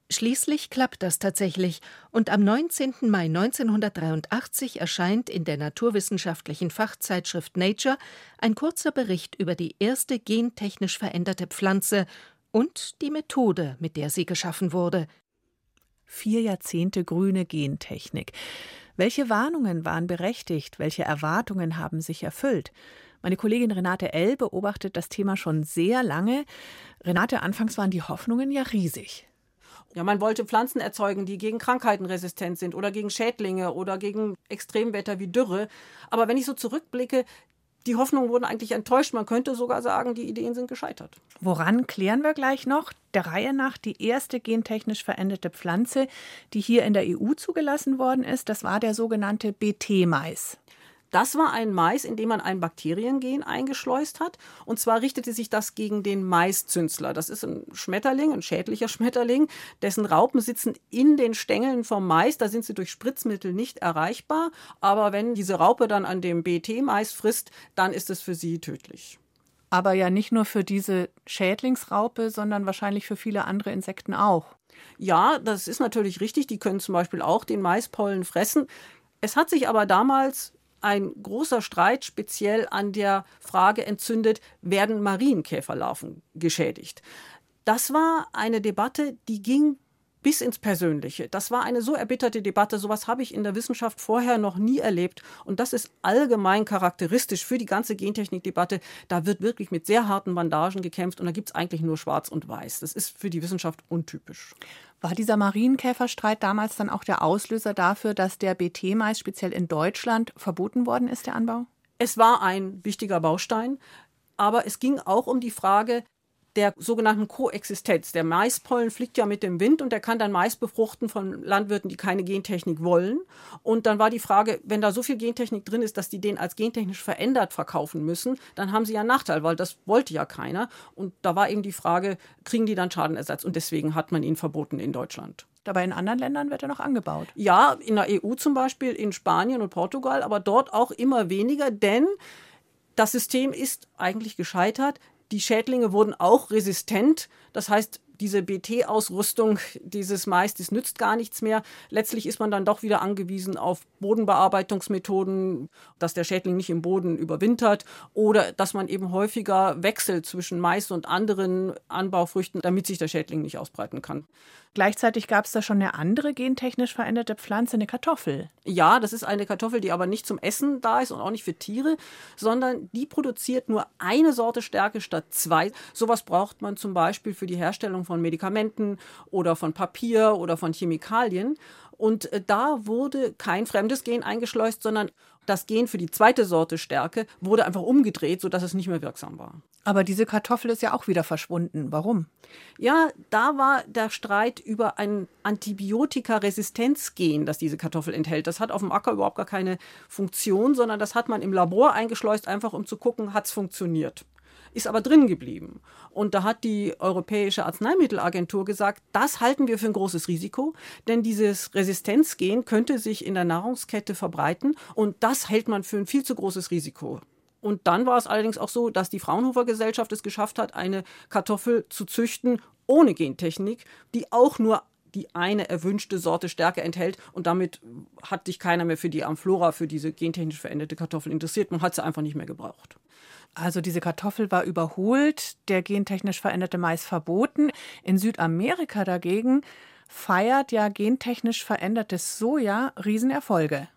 Schließlich 0.09 0.71
klappt 0.71 1.03
das 1.03 1.19
tatsächlich, 1.19 1.81
und 2.13 2.31
am 2.31 2.45
19. 2.45 2.95
Mai 3.03 3.25
1983 3.25 4.81
erscheint 4.81 5.29
in 5.29 5.45
der 5.45 5.57
naturwissenschaftlichen 5.57 6.71
Fachzeitschrift 6.71 7.57
Nature 7.57 7.99
ein 8.39 8.55
kurzer 8.55 8.93
Bericht 8.93 9.35
über 9.35 9.57
die 9.57 9.75
erste 9.81 10.21
gentechnisch 10.21 10.97
veränderte 10.99 11.49
Pflanze 11.49 12.07
und 12.53 13.03
die 13.03 13.11
Methode, 13.11 13.77
mit 13.81 13.97
der 13.97 14.09
sie 14.09 14.27
geschaffen 14.27 14.73
wurde, 14.73 15.09
Vier 16.07 16.41
Jahrzehnte 16.41 17.05
grüne 17.05 17.45
Gentechnik. 17.45 18.33
Welche 18.97 19.29
Warnungen 19.29 19.85
waren 19.85 20.07
berechtigt? 20.07 20.79
Welche 20.79 21.03
Erwartungen 21.03 21.77
haben 21.77 22.01
sich 22.01 22.23
erfüllt? 22.23 22.73
Meine 23.23 23.37
Kollegin 23.37 23.73
Renate 23.73 24.13
L. 24.13 24.37
beobachtet 24.37 24.97
das 24.97 25.09
Thema 25.09 25.37
schon 25.37 25.65
sehr 25.65 26.03
lange. 26.03 26.45
Renate, 27.05 27.43
anfangs 27.43 27.77
waren 27.77 27.91
die 27.91 28.03
Hoffnungen 28.03 28.53
ja 28.53 28.63
riesig. 28.63 29.27
Ja, 29.95 30.05
man 30.05 30.21
wollte 30.21 30.45
Pflanzen 30.45 30.81
erzeugen, 30.81 31.27
die 31.27 31.39
gegen 31.39 31.59
Krankheiten 31.59 32.07
resistent 32.07 32.59
sind 32.59 32.75
oder 32.75 32.91
gegen 32.91 33.11
Schädlinge 33.11 33.73
oder 33.73 33.99
gegen 33.99 34.37
Extremwetter 34.49 35.19
wie 35.19 35.29
Dürre. 35.29 35.69
Aber 36.11 36.29
wenn 36.29 36.37
ich 36.37 36.47
so 36.47 36.55
zurückblicke, 36.55 37.25
die 37.87 37.97
Hoffnungen 37.97 38.29
wurden 38.29 38.45
eigentlich 38.45 38.73
enttäuscht. 38.73 39.13
Man 39.13 39.27
könnte 39.27 39.55
sogar 39.55 39.83
sagen, 39.83 40.15
die 40.15 40.29
Ideen 40.29 40.55
sind 40.55 40.69
gescheitert. 40.69 41.17
Woran 41.41 41.87
klären 41.87 42.23
wir 42.23 42.35
gleich 42.35 42.67
noch? 42.67 42.93
Der 43.15 43.27
Reihe 43.27 43.53
nach 43.53 43.79
die 43.79 44.03
erste 44.03 44.41
gentechnisch 44.41 45.05
veränderte 45.05 45.51
Pflanze, 45.51 46.09
die 46.53 46.61
hier 46.61 46.85
in 46.85 46.93
der 46.93 47.05
EU 47.07 47.35
zugelassen 47.35 47.99
worden 47.99 48.25
ist, 48.25 48.49
das 48.49 48.65
war 48.65 48.81
der 48.81 48.95
sogenannte 48.95 49.53
BT-Mais. 49.53 50.59
Das 51.17 51.35
war 51.35 51.51
ein 51.51 51.73
Mais, 51.73 52.05
in 52.05 52.17
dem 52.17 52.29
man 52.29 52.43
ein 52.43 52.61
Bakteriengen 52.61 53.43
eingeschleust 53.43 54.21
hat. 54.21 54.37
Und 54.67 54.79
zwar 54.79 55.01
richtete 55.01 55.33
sich 55.33 55.49
das 55.49 55.75
gegen 55.75 56.03
den 56.03 56.23
Maiszünsler. 56.23 57.15
Das 57.15 57.31
ist 57.31 57.43
ein 57.43 57.65
Schmetterling, 57.73 58.35
ein 58.35 58.43
schädlicher 58.43 58.89
Schmetterling, 58.97 59.49
dessen 59.81 60.05
Raupen 60.05 60.43
sitzen 60.43 60.75
in 60.91 61.17
den 61.17 61.33
Stängeln 61.33 61.85
vom 61.85 62.07
Mais. 62.07 62.37
Da 62.37 62.49
sind 62.49 62.67
sie 62.67 62.75
durch 62.75 62.91
Spritzmittel 62.91 63.55
nicht 63.55 63.79
erreichbar. 63.79 64.51
Aber 64.83 65.11
wenn 65.13 65.35
diese 65.35 65.55
Raupe 65.55 65.89
dann 65.89 66.05
an 66.05 66.21
dem 66.21 66.43
BT-Mais 66.43 67.13
frisst, 67.13 67.51
dann 67.75 67.95
ist 67.95 68.11
es 68.11 68.21
für 68.21 68.35
sie 68.35 68.59
tödlich. 68.59 69.19
Aber 69.71 69.95
ja 69.95 70.11
nicht 70.11 70.33
nur 70.33 70.45
für 70.45 70.65
diese 70.65 71.09
Schädlingsraupe, 71.27 72.29
sondern 72.29 72.67
wahrscheinlich 72.67 73.07
für 73.07 73.17
viele 73.17 73.47
andere 73.47 73.73
Insekten 73.73 74.13
auch. 74.13 74.55
Ja, 74.99 75.39
das 75.39 75.67
ist 75.67 75.81
natürlich 75.81 76.21
richtig. 76.21 76.47
Die 76.47 76.59
können 76.59 76.79
zum 76.79 76.93
Beispiel 76.93 77.23
auch 77.23 77.47
den 77.47 77.63
Maispollen 77.63 78.25
fressen. 78.25 78.67
Es 79.23 79.35
hat 79.35 79.49
sich 79.49 79.67
aber 79.67 79.87
damals 79.87 80.53
ein 80.87 81.21
großer 81.21 81.63
Streit 81.63 82.05
speziell 82.05 82.69
an 82.71 82.93
der 82.93 83.25
Frage 83.41 83.85
entzündet, 83.85 84.41
werden 84.63 85.03
Marienkäferlarven 85.03 86.23
geschädigt. 86.35 87.03
Das 87.65 87.93
war 87.93 88.29
eine 88.33 88.61
Debatte, 88.61 89.19
die 89.27 89.43
ging 89.43 89.79
bis 90.23 90.41
ins 90.41 90.59
Persönliche. 90.59 91.29
Das 91.29 91.51
war 91.51 91.65
eine 91.65 91.83
so 91.83 91.95
erbitterte 91.95 92.41
Debatte. 92.41 92.79
Sowas 92.79 93.09
habe 93.09 93.23
ich 93.23 93.35
in 93.35 93.43
der 93.43 93.57
Wissenschaft 93.57 94.01
vorher 94.01 94.39
noch 94.39 94.57
nie 94.57 94.79
erlebt. 94.79 95.23
Und 95.45 95.59
das 95.59 95.73
ist 95.73 95.91
allgemein 96.03 96.65
charakteristisch 96.65 97.45
für 97.45 97.59
die 97.59 97.67
ganze 97.67 97.97
Gentechnikdebatte. 97.97 98.81
Da 99.09 99.27
wird 99.27 99.41
wirklich 99.41 99.73
mit 99.73 99.87
sehr 99.87 100.07
harten 100.07 100.35
Bandagen 100.37 100.83
gekämpft 100.83 101.19
und 101.19 101.27
da 101.27 101.33
gibt 101.33 101.49
es 101.49 101.55
eigentlich 101.55 101.81
nur 101.81 101.97
Schwarz 101.97 102.29
und 102.29 102.49
Weiß. 102.49 102.81
Das 102.81 102.93
ist 102.93 103.19
für 103.19 103.31
die 103.31 103.43
Wissenschaft 103.43 103.85
untypisch. 103.89 104.55
War 105.01 105.15
dieser 105.15 105.37
Marienkäferstreit 105.37 106.43
damals 106.43 106.77
dann 106.77 106.91
auch 106.91 107.05
der 107.05 107.23
Auslöser 107.23 107.75
dafür, 107.75 108.15
dass 108.15 108.39
der 108.39 108.55
BT-Mais 108.55 109.19
speziell 109.19 109.53
in 109.53 109.69
Deutschland 109.69 110.33
verboten 110.37 110.87
worden 110.87 111.09
ist, 111.09 111.27
der 111.27 111.37
Anbau? 111.37 111.67
Es 111.99 112.19
war 112.19 112.43
ein 112.43 112.85
wichtiger 112.85 113.21
Baustein, 113.21 113.79
aber 114.37 114.67
es 114.67 114.79
ging 114.79 114.99
auch 115.01 115.27
um 115.27 115.41
die 115.41 115.51
Frage, 115.51 116.05
der 116.57 116.75
sogenannten 116.77 117.29
Koexistenz. 117.29 118.13
Der 118.13 118.25
Maispollen 118.25 118.91
fliegt 118.91 119.19
ja 119.19 119.27
mit 119.27 119.43
dem 119.43 119.61
Wind 119.61 119.83
und 119.83 119.91
der 119.91 120.01
kann 120.01 120.19
dann 120.19 120.33
Mais 120.33 120.57
befruchten 120.57 121.09
von 121.09 121.43
Landwirten, 121.43 121.89
die 121.89 121.97
keine 121.97 122.25
Gentechnik 122.25 122.83
wollen. 122.83 123.21
Und 123.63 123.87
dann 123.87 123.99
war 123.99 124.11
die 124.11 124.19
Frage, 124.19 124.61
wenn 124.65 124.81
da 124.81 124.93
so 124.93 125.03
viel 125.03 125.17
Gentechnik 125.17 125.65
drin 125.65 125.83
ist, 125.83 125.97
dass 125.97 126.09
die 126.09 126.21
den 126.21 126.39
als 126.39 126.57
gentechnisch 126.57 127.03
verändert 127.03 127.53
verkaufen 127.53 128.05
müssen, 128.05 128.39
dann 128.55 128.73
haben 128.73 128.85
sie 128.85 128.95
ja 128.95 129.01
einen 129.01 129.09
Nachteil, 129.09 129.43
weil 129.43 129.57
das 129.57 129.77
wollte 129.87 130.15
ja 130.15 130.25
keiner. 130.25 130.69
Und 130.95 131.13
da 131.23 131.37
war 131.37 131.51
eben 131.51 131.63
die 131.63 131.73
Frage, 131.73 132.17
kriegen 132.45 132.67
die 132.67 132.75
dann 132.75 132.91
Schadenersatz? 132.91 133.45
Und 133.45 133.57
deswegen 133.57 133.95
hat 133.95 134.13
man 134.13 134.23
ihn 134.23 134.37
verboten 134.37 134.79
in 134.79 134.93
Deutschland. 134.93 135.47
Dabei 135.65 135.83
in 135.83 135.93
anderen 135.93 136.21
Ländern 136.21 136.51
wird 136.51 136.63
er 136.63 136.69
noch 136.69 136.79
angebaut. 136.79 137.27
Ja, 137.35 137.73
in 137.73 137.97
der 137.97 138.07
EU 138.09 138.35
zum 138.35 138.55
Beispiel, 138.55 138.93
in 138.93 139.13
Spanien 139.13 139.63
und 139.63 139.71
Portugal, 139.71 140.23
aber 140.23 140.39
dort 140.39 140.73
auch 140.73 140.93
immer 140.93 141.29
weniger, 141.29 141.73
denn 141.73 142.07
das 142.95 143.13
System 143.13 143.53
ist 143.53 143.89
eigentlich 143.97 144.37
gescheitert. 144.37 145.01
Die 145.33 145.41
Schädlinge 145.41 145.93
wurden 145.93 146.15
auch 146.15 146.51
resistent. 146.51 147.29
Das 147.53 147.69
heißt, 147.69 148.01
diese 148.21 148.43
BT-Ausrüstung 148.43 149.59
dieses 149.81 150.27
Mais, 150.27 150.55
das 150.55 150.71
nützt 150.71 150.99
gar 150.99 151.17
nichts 151.17 151.43
mehr. 151.43 151.63
Letztlich 151.91 152.27
ist 152.27 152.41
man 152.41 152.51
dann 152.51 152.65
doch 152.65 152.83
wieder 152.83 153.03
angewiesen 153.03 153.57
auf 153.57 153.81
Bodenbearbeitungsmethoden, 154.01 155.69
dass 155.99 156.15
der 156.15 156.25
Schädling 156.25 156.57
nicht 156.57 156.71
im 156.71 156.83
Boden 156.83 157.17
überwintert 157.17 157.85
oder 158.15 158.53
dass 158.53 158.75
man 158.75 158.89
eben 158.89 159.13
häufiger 159.13 159.83
wechselt 159.83 160.27
zwischen 160.27 160.61
Mais 160.61 160.91
und 160.91 161.07
anderen 161.07 161.73
Anbaufrüchten, 161.89 162.61
damit 162.61 162.87
sich 162.87 162.99
der 162.99 163.09
Schädling 163.09 163.43
nicht 163.43 163.59
ausbreiten 163.59 164.03
kann. 164.03 164.27
Gleichzeitig 164.77 165.27
gab 165.27 165.47
es 165.47 165.53
da 165.53 165.63
schon 165.63 165.81
eine 165.81 165.95
andere 165.95 166.35
gentechnisch 166.35 166.93
veränderte 166.93 167.35
Pflanze, 167.35 167.77
eine 167.77 167.87
Kartoffel. 167.87 168.51
Ja, 168.67 169.01
das 169.01 169.15
ist 169.15 169.25
eine 169.25 169.47
Kartoffel, 169.47 169.81
die 169.81 169.91
aber 169.91 170.07
nicht 170.07 170.27
zum 170.27 170.39
Essen 170.39 170.83
da 170.83 171.01
ist 171.01 171.13
und 171.13 171.19
auch 171.19 171.31
nicht 171.31 171.45
für 171.45 171.55
Tiere, 171.55 171.97
sondern 172.37 172.91
die 172.93 173.07
produziert 173.07 173.71
nur 173.71 173.87
eine 173.97 174.35
Sorte 174.35 174.61
Stärke 174.61 175.01
statt 175.01 175.25
zwei. 175.31 175.73
Sowas 175.95 176.25
braucht 176.25 176.61
man 176.61 176.77
zum 176.77 176.93
Beispiel 176.93 177.33
für 177.33 177.47
die 177.47 177.57
Herstellung 177.57 178.05
von 178.07 178.23
Medikamenten 178.23 178.99
oder 179.31 179.57
von 179.57 179.73
Papier 179.73 180.37
oder 180.37 180.57
von 180.57 180.73
Chemikalien. 180.73 181.59
Und 181.99 182.33
äh, 182.33 182.43
da 182.47 182.79
wurde 182.83 183.35
kein 183.35 183.67
fremdes 183.67 184.05
Gen 184.05 184.23
eingeschleust, 184.23 184.83
sondern 184.83 185.11
das 185.47 185.67
Gen 185.67 185.87
für 185.87 185.99
die 185.99 186.11
zweite 186.11 186.45
Sorte 186.45 186.77
Stärke 186.77 187.27
wurde 187.41 187.65
einfach 187.65 187.83
umgedreht, 187.83 188.41
sodass 188.41 188.63
es 188.63 188.75
nicht 188.75 188.89
mehr 188.89 189.03
wirksam 189.03 189.39
war. 189.39 189.55
Aber 189.85 190.03
diese 190.03 190.27
Kartoffel 190.27 190.73
ist 190.73 190.83
ja 190.83 190.93
auch 190.93 191.07
wieder 191.07 191.23
verschwunden. 191.23 191.93
Warum? 191.93 192.27
Ja, 192.77 193.09
da 193.31 193.57
war 193.57 193.85
der 193.87 194.11
Streit 194.11 194.59
über 194.59 194.99
ein 194.99 195.29
Antibiotikaresistenzgen, 195.45 197.47
das 197.47 197.59
diese 197.59 197.77
Kartoffel 197.77 198.13
enthält. 198.13 198.49
Das 198.49 198.59
hat 198.59 198.73
auf 198.73 198.81
dem 198.81 198.91
Acker 198.91 199.13
überhaupt 199.13 199.37
gar 199.37 199.47
keine 199.47 199.79
Funktion, 200.09 200.75
sondern 200.75 200.99
das 200.99 201.15
hat 201.15 201.29
man 201.29 201.41
im 201.41 201.53
Labor 201.53 201.93
eingeschleust, 201.93 202.49
einfach 202.49 202.73
um 202.73 202.85
zu 202.85 202.97
gucken, 202.97 203.33
hat 203.33 203.47
es 203.47 203.53
funktioniert 203.53 204.25
ist 204.77 204.87
aber 204.87 205.01
drin 205.01 205.27
geblieben. 205.27 205.81
Und 206.11 206.35
da 206.35 206.43
hat 206.43 206.63
die 206.63 206.95
Europäische 207.01 207.65
Arzneimittelagentur 207.65 208.65
gesagt, 208.65 209.03
das 209.13 209.41
halten 209.41 209.67
wir 209.69 209.79
für 209.79 209.87
ein 209.87 209.95
großes 209.95 210.29
Risiko, 210.29 210.75
denn 211.09 211.23
dieses 211.23 211.75
Resistenzgen 211.75 212.65
könnte 212.65 212.99
sich 212.99 213.25
in 213.25 213.35
der 213.35 213.45
Nahrungskette 213.45 214.15
verbreiten 214.15 214.77
und 214.95 215.17
das 215.21 215.49
hält 215.49 215.67
man 215.67 215.83
für 215.83 215.97
ein 215.97 216.07
viel 216.07 216.25
zu 216.25 216.35
großes 216.35 216.71
Risiko. 216.71 217.21
Und 217.63 217.81
dann 217.85 218.07
war 218.07 218.19
es 218.19 218.27
allerdings 218.27 218.59
auch 218.59 218.69
so, 218.69 218.91
dass 218.91 219.11
die 219.11 219.19
Fraunhofer 219.19 219.65
Gesellschaft 219.65 220.13
es 220.13 220.23
geschafft 220.23 220.59
hat, 220.59 220.75
eine 220.75 221.05
Kartoffel 221.31 221.87
zu 221.89 222.05
züchten 222.05 222.61
ohne 222.87 223.15
Gentechnik, 223.15 223.85
die 224.15 224.31
auch 224.31 224.59
nur 224.59 224.83
die 225.15 225.35
eine 225.35 225.69
erwünschte 225.71 226.19
Sorte 226.19 226.51
Stärke 226.51 226.83
enthält. 226.83 227.17
Und 227.33 227.47
damit 227.47 227.81
hat 228.23 228.47
sich 228.47 228.59
keiner 228.59 228.85
mehr 228.85 228.99
für 228.99 229.09
die 229.09 229.25
Amflora, 229.25 229.73
für 229.73 229.89
diese 229.89 230.13
gentechnisch 230.13 230.61
veränderte 230.61 230.95
Kartoffel 230.97 231.33
interessiert. 231.33 231.71
Man 231.71 231.81
hat 231.81 231.95
sie 231.95 232.05
einfach 232.05 232.23
nicht 232.23 232.37
mehr 232.37 232.47
gebraucht. 232.47 232.97
Also 233.57 233.81
diese 233.81 234.01
Kartoffel 234.01 234.51
war 234.51 234.65
überholt, 234.65 235.57
der 235.69 235.81
gentechnisch 235.81 236.43
veränderte 236.43 236.77
Mais 236.77 237.07
verboten. 237.07 237.71
In 238.03 238.19
Südamerika 238.19 239.05
dagegen 239.05 239.63
feiert 240.09 240.73
ja 240.73 240.91
gentechnisch 240.91 241.65
verändertes 241.65 242.39
Soja 242.39 242.93
Riesenerfolge. 243.03 243.89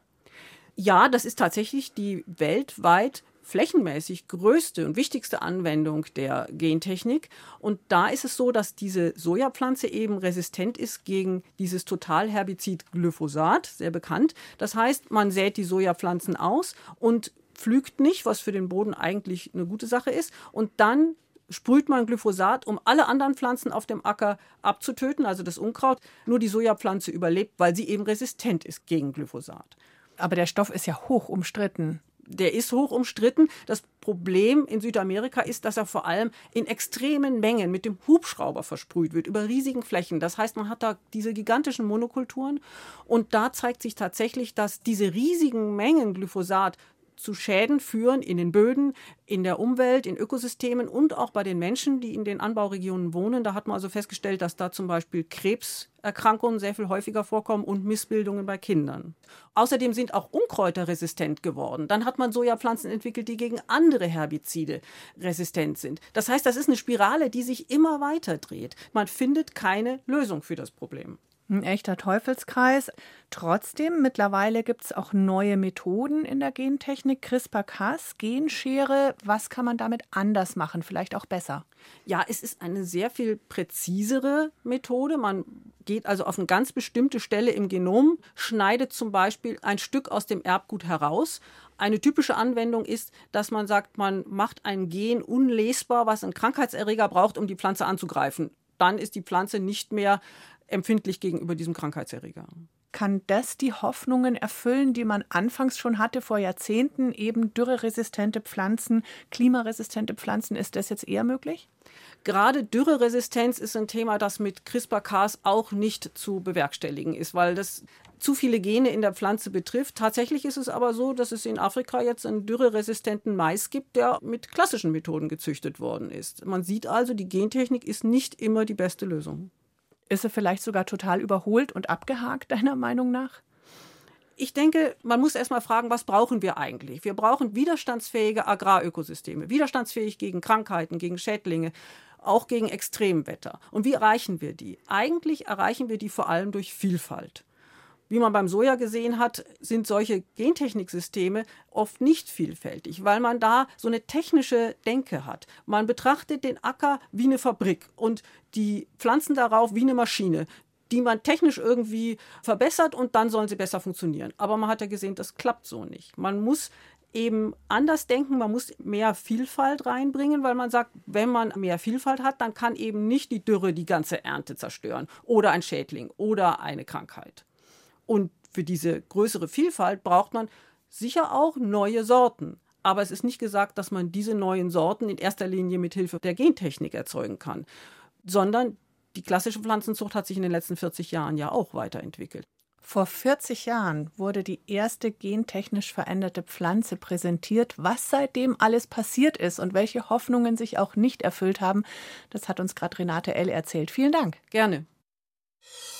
Ja, 0.75 1.09
das 1.09 1.25
ist 1.25 1.39
tatsächlich 1.39 1.93
die 1.93 2.23
weltweit 2.25 3.23
flächenmäßig 3.43 4.29
größte 4.29 4.85
und 4.85 4.95
wichtigste 4.95 5.41
Anwendung 5.41 6.05
der 6.15 6.47
Gentechnik. 6.51 7.29
Und 7.59 7.81
da 7.89 8.07
ist 8.07 8.23
es 8.23 8.37
so, 8.37 8.53
dass 8.53 8.75
diese 8.75 9.11
Sojapflanze 9.17 9.87
eben 9.87 10.19
resistent 10.19 10.77
ist 10.77 11.03
gegen 11.03 11.43
dieses 11.57 11.83
Totalherbizid 11.83 12.91
Glyphosat, 12.93 13.65
sehr 13.65 13.91
bekannt. 13.91 14.35
Das 14.57 14.73
heißt, 14.75 15.11
man 15.11 15.31
sät 15.31 15.57
die 15.57 15.65
Sojapflanzen 15.65 16.37
aus 16.37 16.75
und 16.99 17.33
pflügt 17.59 17.99
nicht, 17.99 18.25
was 18.25 18.39
für 18.39 18.51
den 18.51 18.69
Boden 18.69 18.93
eigentlich 18.93 19.51
eine 19.53 19.65
gute 19.65 19.85
Sache 19.85 20.09
ist. 20.09 20.31
Und 20.51 20.71
dann 20.77 21.15
sprüht 21.49 21.89
man 21.89 22.05
Glyphosat, 22.05 22.65
um 22.67 22.79
alle 22.85 23.07
anderen 23.07 23.35
Pflanzen 23.35 23.71
auf 23.71 23.85
dem 23.85 24.05
Acker 24.05 24.37
abzutöten, 24.61 25.25
also 25.25 25.43
das 25.43 25.57
Unkraut. 25.57 25.99
Nur 26.25 26.39
die 26.39 26.47
Sojapflanze 26.47 27.11
überlebt, 27.11 27.53
weil 27.57 27.75
sie 27.75 27.87
eben 27.87 28.03
resistent 28.03 28.65
ist 28.65 28.85
gegen 28.85 29.13
Glyphosat. 29.13 29.77
Aber 30.17 30.35
der 30.35 30.45
Stoff 30.45 30.69
ist 30.69 30.85
ja 30.85 30.99
hoch 31.07 31.29
umstritten 31.29 32.01
der 32.29 32.53
ist 32.53 32.71
hoch 32.71 32.91
umstritten. 32.91 33.49
Das 33.65 33.81
Problem 34.01 34.65
in 34.65 34.79
Südamerika 34.79 35.41
ist, 35.41 35.65
dass 35.65 35.77
er 35.77 35.85
vor 35.85 36.05
allem 36.05 36.31
in 36.53 36.67
extremen 36.67 37.39
Mengen 37.39 37.71
mit 37.71 37.85
dem 37.85 37.97
Hubschrauber 38.07 38.63
versprüht 38.63 39.13
wird, 39.13 39.27
über 39.27 39.47
riesigen 39.47 39.81
Flächen. 39.81 40.19
Das 40.19 40.37
heißt, 40.37 40.55
man 40.55 40.69
hat 40.69 40.83
da 40.83 40.97
diese 41.13 41.33
gigantischen 41.33 41.85
Monokulturen 41.85 42.59
und 43.05 43.33
da 43.33 43.51
zeigt 43.51 43.81
sich 43.81 43.95
tatsächlich, 43.95 44.53
dass 44.53 44.81
diese 44.81 45.13
riesigen 45.13 45.75
Mengen 45.75 46.13
Glyphosat 46.13 46.77
zu 47.19 47.33
Schäden 47.33 47.79
führen 47.79 48.21
in 48.21 48.37
den 48.37 48.51
Böden, 48.51 48.93
in 49.25 49.43
der 49.43 49.59
Umwelt, 49.59 50.05
in 50.05 50.15
Ökosystemen 50.15 50.87
und 50.87 51.15
auch 51.15 51.31
bei 51.31 51.43
den 51.43 51.59
Menschen, 51.59 51.99
die 51.99 52.15
in 52.15 52.23
den 52.23 52.39
Anbauregionen 52.39 53.13
wohnen. 53.13 53.43
Da 53.43 53.53
hat 53.53 53.67
man 53.67 53.75
also 53.75 53.89
festgestellt, 53.89 54.41
dass 54.41 54.55
da 54.55 54.71
zum 54.71 54.87
Beispiel 54.87 55.25
Krebserkrankungen 55.25 56.59
sehr 56.59 56.73
viel 56.73 56.87
häufiger 56.87 57.25
vorkommen 57.25 57.65
und 57.65 57.83
Missbildungen 57.83 58.45
bei 58.45 58.57
Kindern. 58.57 59.15
Außerdem 59.53 59.93
sind 59.93 60.13
auch 60.13 60.31
Unkräuter 60.31 60.87
resistent 60.87 61.43
geworden. 61.43 61.89
Dann 61.89 62.05
hat 62.05 62.17
man 62.19 62.31
Sojapflanzen 62.31 62.89
entwickelt, 62.89 63.27
die 63.27 63.37
gegen 63.37 63.59
andere 63.67 64.07
Herbizide 64.07 64.81
resistent 65.19 65.77
sind. 65.77 65.99
Das 66.13 66.29
heißt, 66.29 66.45
das 66.45 66.55
ist 66.55 66.69
eine 66.69 66.77
Spirale, 66.77 67.29
die 67.29 67.43
sich 67.43 67.69
immer 67.69 67.99
weiter 67.99 68.37
dreht. 68.37 68.75
Man 68.93 69.07
findet 69.07 69.55
keine 69.55 69.99
Lösung 70.05 70.41
für 70.41 70.55
das 70.55 70.71
Problem. 70.71 71.17
Ein 71.51 71.63
echter 71.63 71.97
Teufelskreis. 71.97 72.91
Trotzdem, 73.31 74.03
mittlerweile 74.03 74.61
gibt 74.61 74.85
es 74.85 74.93
auch 74.93 75.13
neue 75.13 75.57
Methoden 75.57 76.23
in 76.23 76.39
der 76.39 76.51
Gentechnik. 76.51 77.23
CRISPR-Cas, 77.23 78.19
Genschere. 78.19 79.15
Was 79.25 79.49
kann 79.49 79.65
man 79.65 79.75
damit 79.75 80.03
anders 80.11 80.55
machen? 80.55 80.83
Vielleicht 80.83 81.15
auch 81.15 81.25
besser? 81.25 81.65
Ja, 82.05 82.23
es 82.27 82.43
ist 82.43 82.61
eine 82.61 82.83
sehr 82.83 83.09
viel 83.09 83.37
präzisere 83.37 84.51
Methode. 84.63 85.17
Man 85.17 85.43
geht 85.85 86.05
also 86.05 86.25
auf 86.25 86.37
eine 86.37 86.45
ganz 86.45 86.71
bestimmte 86.71 87.19
Stelle 87.19 87.49
im 87.49 87.67
Genom, 87.67 88.19
schneidet 88.35 88.93
zum 88.93 89.11
Beispiel 89.11 89.57
ein 89.63 89.79
Stück 89.79 90.09
aus 90.09 90.27
dem 90.27 90.43
Erbgut 90.43 90.83
heraus. 90.83 91.41
Eine 91.79 91.99
typische 91.99 92.35
Anwendung 92.35 92.85
ist, 92.85 93.11
dass 93.31 93.49
man 93.49 93.65
sagt, 93.65 93.97
man 93.97 94.23
macht 94.27 94.65
ein 94.65 94.89
Gen 94.89 95.23
unlesbar, 95.23 96.05
was 96.05 96.23
einen 96.23 96.35
Krankheitserreger 96.35 97.07
braucht, 97.09 97.39
um 97.39 97.47
die 97.47 97.55
Pflanze 97.55 97.87
anzugreifen. 97.87 98.51
Dann 98.77 98.99
ist 98.99 99.15
die 99.15 99.23
Pflanze 99.23 99.59
nicht 99.59 99.91
mehr 99.91 100.21
empfindlich 100.71 101.19
gegenüber 101.19 101.55
diesem 101.55 101.73
Krankheitserreger. 101.73 102.47
Kann 102.91 103.21
das 103.27 103.55
die 103.55 103.71
Hoffnungen 103.71 104.35
erfüllen, 104.35 104.93
die 104.93 105.05
man 105.05 105.23
anfangs 105.29 105.77
schon 105.77 105.99
hatte 105.99 106.21
vor 106.21 106.39
Jahrzehnten, 106.39 107.11
eben 107.13 107.53
dürreresistente 107.53 108.41
Pflanzen, 108.41 109.03
klimaresistente 109.29 110.15
Pflanzen? 110.15 110.55
Ist 110.55 110.75
das 110.75 110.89
jetzt 110.89 111.07
eher 111.07 111.23
möglich? 111.23 111.69
Gerade 112.23 112.63
Dürreresistenz 112.63 113.59
ist 113.59 113.77
ein 113.77 113.87
Thema, 113.87 114.17
das 114.17 114.39
mit 114.39 114.65
CRISPR-Cas 114.65 115.39
auch 115.43 115.71
nicht 115.71 116.17
zu 116.17 116.41
bewerkstelligen 116.41 117.13
ist, 117.13 117.33
weil 117.33 117.55
das 117.55 117.83
zu 118.17 118.33
viele 118.33 118.59
Gene 118.59 118.89
in 118.89 119.01
der 119.01 119.13
Pflanze 119.13 119.49
betrifft. 119.49 119.95
Tatsächlich 119.95 120.43
ist 120.43 120.57
es 120.57 120.67
aber 120.67 120.93
so, 120.93 121.13
dass 121.13 121.31
es 121.31 121.45
in 121.45 121.57
Afrika 121.57 122.01
jetzt 122.01 122.25
einen 122.25 122.45
dürreresistenten 122.45 123.35
Mais 123.35 123.69
gibt, 123.69 123.95
der 123.95 124.19
mit 124.21 124.51
klassischen 124.51 124.91
Methoden 124.91 125.29
gezüchtet 125.29 125.79
worden 125.79 126.11
ist. 126.11 126.45
Man 126.45 126.63
sieht 126.63 126.87
also, 126.87 127.13
die 127.13 127.29
Gentechnik 127.29 127.85
ist 127.85 128.03
nicht 128.03 128.41
immer 128.41 128.65
die 128.65 128.73
beste 128.73 129.05
Lösung. 129.05 129.51
Ist 130.09 130.23
er 130.23 130.31
vielleicht 130.31 130.63
sogar 130.63 130.85
total 130.85 131.21
überholt 131.21 131.71
und 131.71 131.89
abgehakt, 131.89 132.51
deiner 132.51 132.75
Meinung 132.75 133.11
nach? 133.11 133.41
Ich 134.35 134.53
denke, 134.53 134.95
man 135.03 135.19
muss 135.19 135.35
erstmal 135.35 135.61
fragen, 135.61 135.89
was 135.89 136.05
brauchen 136.05 136.41
wir 136.41 136.57
eigentlich? 136.57 137.03
Wir 137.03 137.13
brauchen 137.13 137.55
widerstandsfähige 137.55 138.47
Agrarökosysteme, 138.47 139.49
widerstandsfähig 139.49 140.17
gegen 140.17 140.39
Krankheiten, 140.39 140.97
gegen 140.97 141.17
Schädlinge, 141.17 141.73
auch 142.21 142.47
gegen 142.47 142.69
Extremwetter. 142.69 143.59
Und 143.69 143.85
wie 143.85 143.93
erreichen 143.93 144.39
wir 144.39 144.53
die? 144.53 144.79
Eigentlich 144.87 145.47
erreichen 145.47 145.89
wir 145.89 145.97
die 145.97 146.09
vor 146.09 146.29
allem 146.29 146.51
durch 146.51 146.73
Vielfalt. 146.73 147.43
Wie 148.09 148.19
man 148.19 148.33
beim 148.33 148.47
Soja 148.47 148.75
gesehen 148.75 149.19
hat, 149.19 149.45
sind 149.59 149.87
solche 149.87 150.21
Gentechniksysteme 150.35 151.43
oft 151.69 152.01
nicht 152.01 152.29
vielfältig, 152.29 153.03
weil 153.03 153.19
man 153.19 153.39
da 153.39 153.67
so 153.77 153.87
eine 153.87 154.01
technische 154.01 154.75
Denke 154.85 155.25
hat. 155.25 155.47
Man 155.65 155.87
betrachtet 155.87 156.43
den 156.43 156.61
Acker 156.63 156.99
wie 157.11 157.25
eine 157.25 157.37
Fabrik 157.37 157.87
und 157.95 158.23
die 158.55 158.87
Pflanzen 158.97 159.35
darauf 159.35 159.73
wie 159.75 159.81
eine 159.81 159.93
Maschine 159.93 160.45
die 160.91 161.01
man 161.01 161.21
technisch 161.21 161.59
irgendwie 161.59 162.17
verbessert 162.41 162.95
und 162.95 163.13
dann 163.13 163.29
sollen 163.29 163.47
sie 163.47 163.55
besser 163.55 163.79
funktionieren. 163.79 164.33
Aber 164.37 164.57
man 164.57 164.69
hat 164.69 164.81
ja 164.81 164.87
gesehen, 164.87 165.13
das 165.13 165.35
klappt 165.35 165.67
so 165.67 165.85
nicht. 165.85 166.17
Man 166.17 166.41
muss 166.41 166.71
eben 167.13 167.53
anders 167.67 168.07
denken, 168.07 168.37
man 168.37 168.51
muss 168.51 168.73
mehr 168.79 169.15
Vielfalt 169.15 169.85
reinbringen, 169.85 170.43
weil 170.43 170.55
man 170.55 170.69
sagt, 170.69 170.91
wenn 171.05 171.29
man 171.29 171.53
mehr 171.55 171.79
Vielfalt 171.79 172.21
hat, 172.21 172.41
dann 172.41 172.53
kann 172.53 172.75
eben 172.75 173.07
nicht 173.07 173.31
die 173.31 173.43
Dürre 173.43 173.73
die 173.73 173.85
ganze 173.85 174.23
Ernte 174.23 174.55
zerstören 174.55 175.07
oder 175.23 175.51
ein 175.51 175.61
Schädling 175.61 176.09
oder 176.17 176.59
eine 176.59 176.85
Krankheit. 176.85 177.45
Und 178.09 178.31
für 178.49 178.63
diese 178.63 179.01
größere 179.03 179.47
Vielfalt 179.47 180.03
braucht 180.03 180.33
man 180.33 180.49
sicher 180.89 181.31
auch 181.31 181.57
neue 181.57 182.03
Sorten. 182.03 182.59
Aber 182.81 183.03
es 183.03 183.11
ist 183.11 183.23
nicht 183.23 183.37
gesagt, 183.37 183.77
dass 183.77 183.91
man 183.91 184.11
diese 184.11 184.33
neuen 184.33 184.71
Sorten 184.71 185.09
in 185.09 185.19
erster 185.19 185.45
Linie 185.45 185.77
mit 185.77 185.93
Hilfe 185.93 186.19
der 186.19 186.33
Gentechnik 186.33 186.95
erzeugen 186.95 187.37
kann, 187.37 187.67
sondern 188.25 188.77
die 189.15 189.21
klassische 189.21 189.59
Pflanzenzucht 189.59 190.15
hat 190.15 190.25
sich 190.25 190.37
in 190.37 190.41
den 190.41 190.51
letzten 190.51 190.75
40 190.75 191.11
Jahren 191.11 191.37
ja 191.37 191.51
auch 191.51 191.75
weiterentwickelt. 191.75 192.47
Vor 192.81 193.05
40 193.05 193.67
Jahren 193.67 194.09
wurde 194.17 194.43
die 194.43 194.61
erste 194.65 195.11
gentechnisch 195.11 195.93
veränderte 195.93 196.41
Pflanze 196.41 196.95
präsentiert. 196.95 197.75
Was 197.77 198.09
seitdem 198.09 198.55
alles 198.57 198.87
passiert 198.87 199.37
ist 199.37 199.59
und 199.59 199.75
welche 199.75 200.09
Hoffnungen 200.09 200.57
sich 200.57 200.79
auch 200.79 200.95
nicht 200.95 201.21
erfüllt 201.21 201.61
haben, 201.61 201.83
das 202.31 202.49
hat 202.49 202.59
uns 202.59 202.73
gerade 202.73 202.97
Renate 202.97 203.35
L. 203.35 203.49
erzählt. 203.49 203.91
Vielen 203.91 204.11
Dank. 204.11 204.37
Gerne. 204.49 204.87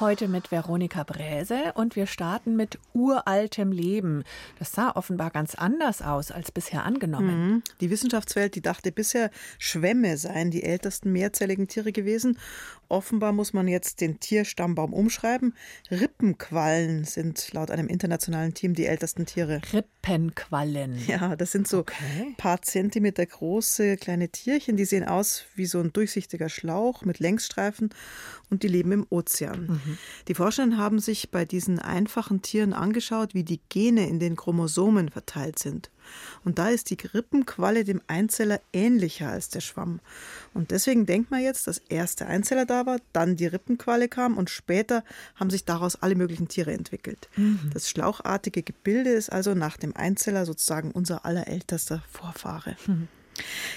Heute 0.00 0.28
mit 0.28 0.52
Veronika 0.52 1.02
Bräse 1.02 1.72
und 1.74 1.96
wir 1.96 2.06
starten 2.06 2.54
mit 2.54 2.78
uraltem 2.92 3.72
Leben. 3.72 4.22
Das 4.60 4.70
sah 4.70 4.92
offenbar 4.92 5.30
ganz 5.30 5.56
anders 5.56 6.02
aus 6.02 6.30
als 6.30 6.52
bisher 6.52 6.84
angenommen. 6.84 7.48
Mhm. 7.48 7.62
Die 7.80 7.90
Wissenschaftswelt, 7.90 8.54
die 8.54 8.60
dachte 8.62 8.92
bisher, 8.92 9.32
Schwämme 9.58 10.16
seien 10.16 10.52
die 10.52 10.62
ältesten 10.62 11.10
mehrzelligen 11.10 11.66
Tiere 11.66 11.90
gewesen. 11.90 12.38
Offenbar 12.88 13.32
muss 13.32 13.52
man 13.52 13.66
jetzt 13.66 14.00
den 14.00 14.20
Tierstammbaum 14.20 14.92
umschreiben. 14.92 15.54
Rippenquallen 15.90 17.04
sind 17.04 17.52
laut 17.52 17.72
einem 17.72 17.88
internationalen 17.88 18.54
Team 18.54 18.74
die 18.74 18.86
ältesten 18.86 19.26
Tiere. 19.26 19.60
Rippenquallen. 19.72 20.96
Ja, 21.08 21.34
das 21.34 21.50
sind 21.50 21.66
so 21.66 21.78
okay. 21.80 22.34
paar 22.36 22.62
Zentimeter 22.62 23.26
große 23.26 23.96
kleine 23.96 24.28
Tierchen, 24.28 24.76
die 24.76 24.84
sehen 24.84 25.04
aus 25.04 25.44
wie 25.56 25.66
so 25.66 25.80
ein 25.80 25.92
durchsichtiger 25.92 26.48
Schlauch 26.48 27.04
mit 27.04 27.18
Längsstreifen 27.18 27.90
und 28.48 28.62
die 28.62 28.68
leben 28.68 28.92
im 28.92 29.06
Ozean. 29.10 29.66
Mhm. 29.66 29.87
Die 30.28 30.34
Forscher 30.34 30.76
haben 30.76 30.98
sich 30.98 31.30
bei 31.30 31.44
diesen 31.44 31.78
einfachen 31.78 32.42
Tieren 32.42 32.72
angeschaut, 32.72 33.34
wie 33.34 33.44
die 33.44 33.60
Gene 33.68 34.08
in 34.08 34.18
den 34.18 34.36
Chromosomen 34.36 35.08
verteilt 35.08 35.58
sind. 35.58 35.90
Und 36.44 36.58
da 36.58 36.68
ist 36.68 36.90
die 36.90 36.98
Rippenqualle 37.14 37.84
dem 37.84 38.00
Einzeller 38.06 38.60
ähnlicher 38.72 39.28
als 39.28 39.48
der 39.48 39.60
Schwamm. 39.60 40.00
Und 40.54 40.70
deswegen 40.70 41.06
denkt 41.06 41.30
man 41.30 41.42
jetzt, 41.42 41.66
dass 41.66 41.78
erst 41.88 42.20
der 42.20 42.28
Einzeller 42.28 42.66
da 42.66 42.86
war, 42.86 42.98
dann 43.12 43.36
die 43.36 43.46
Rippenqualle 43.46 44.08
kam 44.08 44.36
und 44.36 44.50
später 44.50 45.04
haben 45.36 45.50
sich 45.50 45.64
daraus 45.64 45.96
alle 45.96 46.14
möglichen 46.14 46.48
Tiere 46.48 46.72
entwickelt. 46.72 47.28
Mhm. 47.36 47.70
Das 47.72 47.90
schlauchartige 47.90 48.62
Gebilde 48.62 49.10
ist 49.10 49.30
also 49.30 49.54
nach 49.54 49.76
dem 49.76 49.96
Einzeller 49.96 50.46
sozusagen 50.46 50.90
unser 50.90 51.24
allerältester 51.24 52.02
Vorfahre. 52.10 52.76
Mhm. 52.86 53.08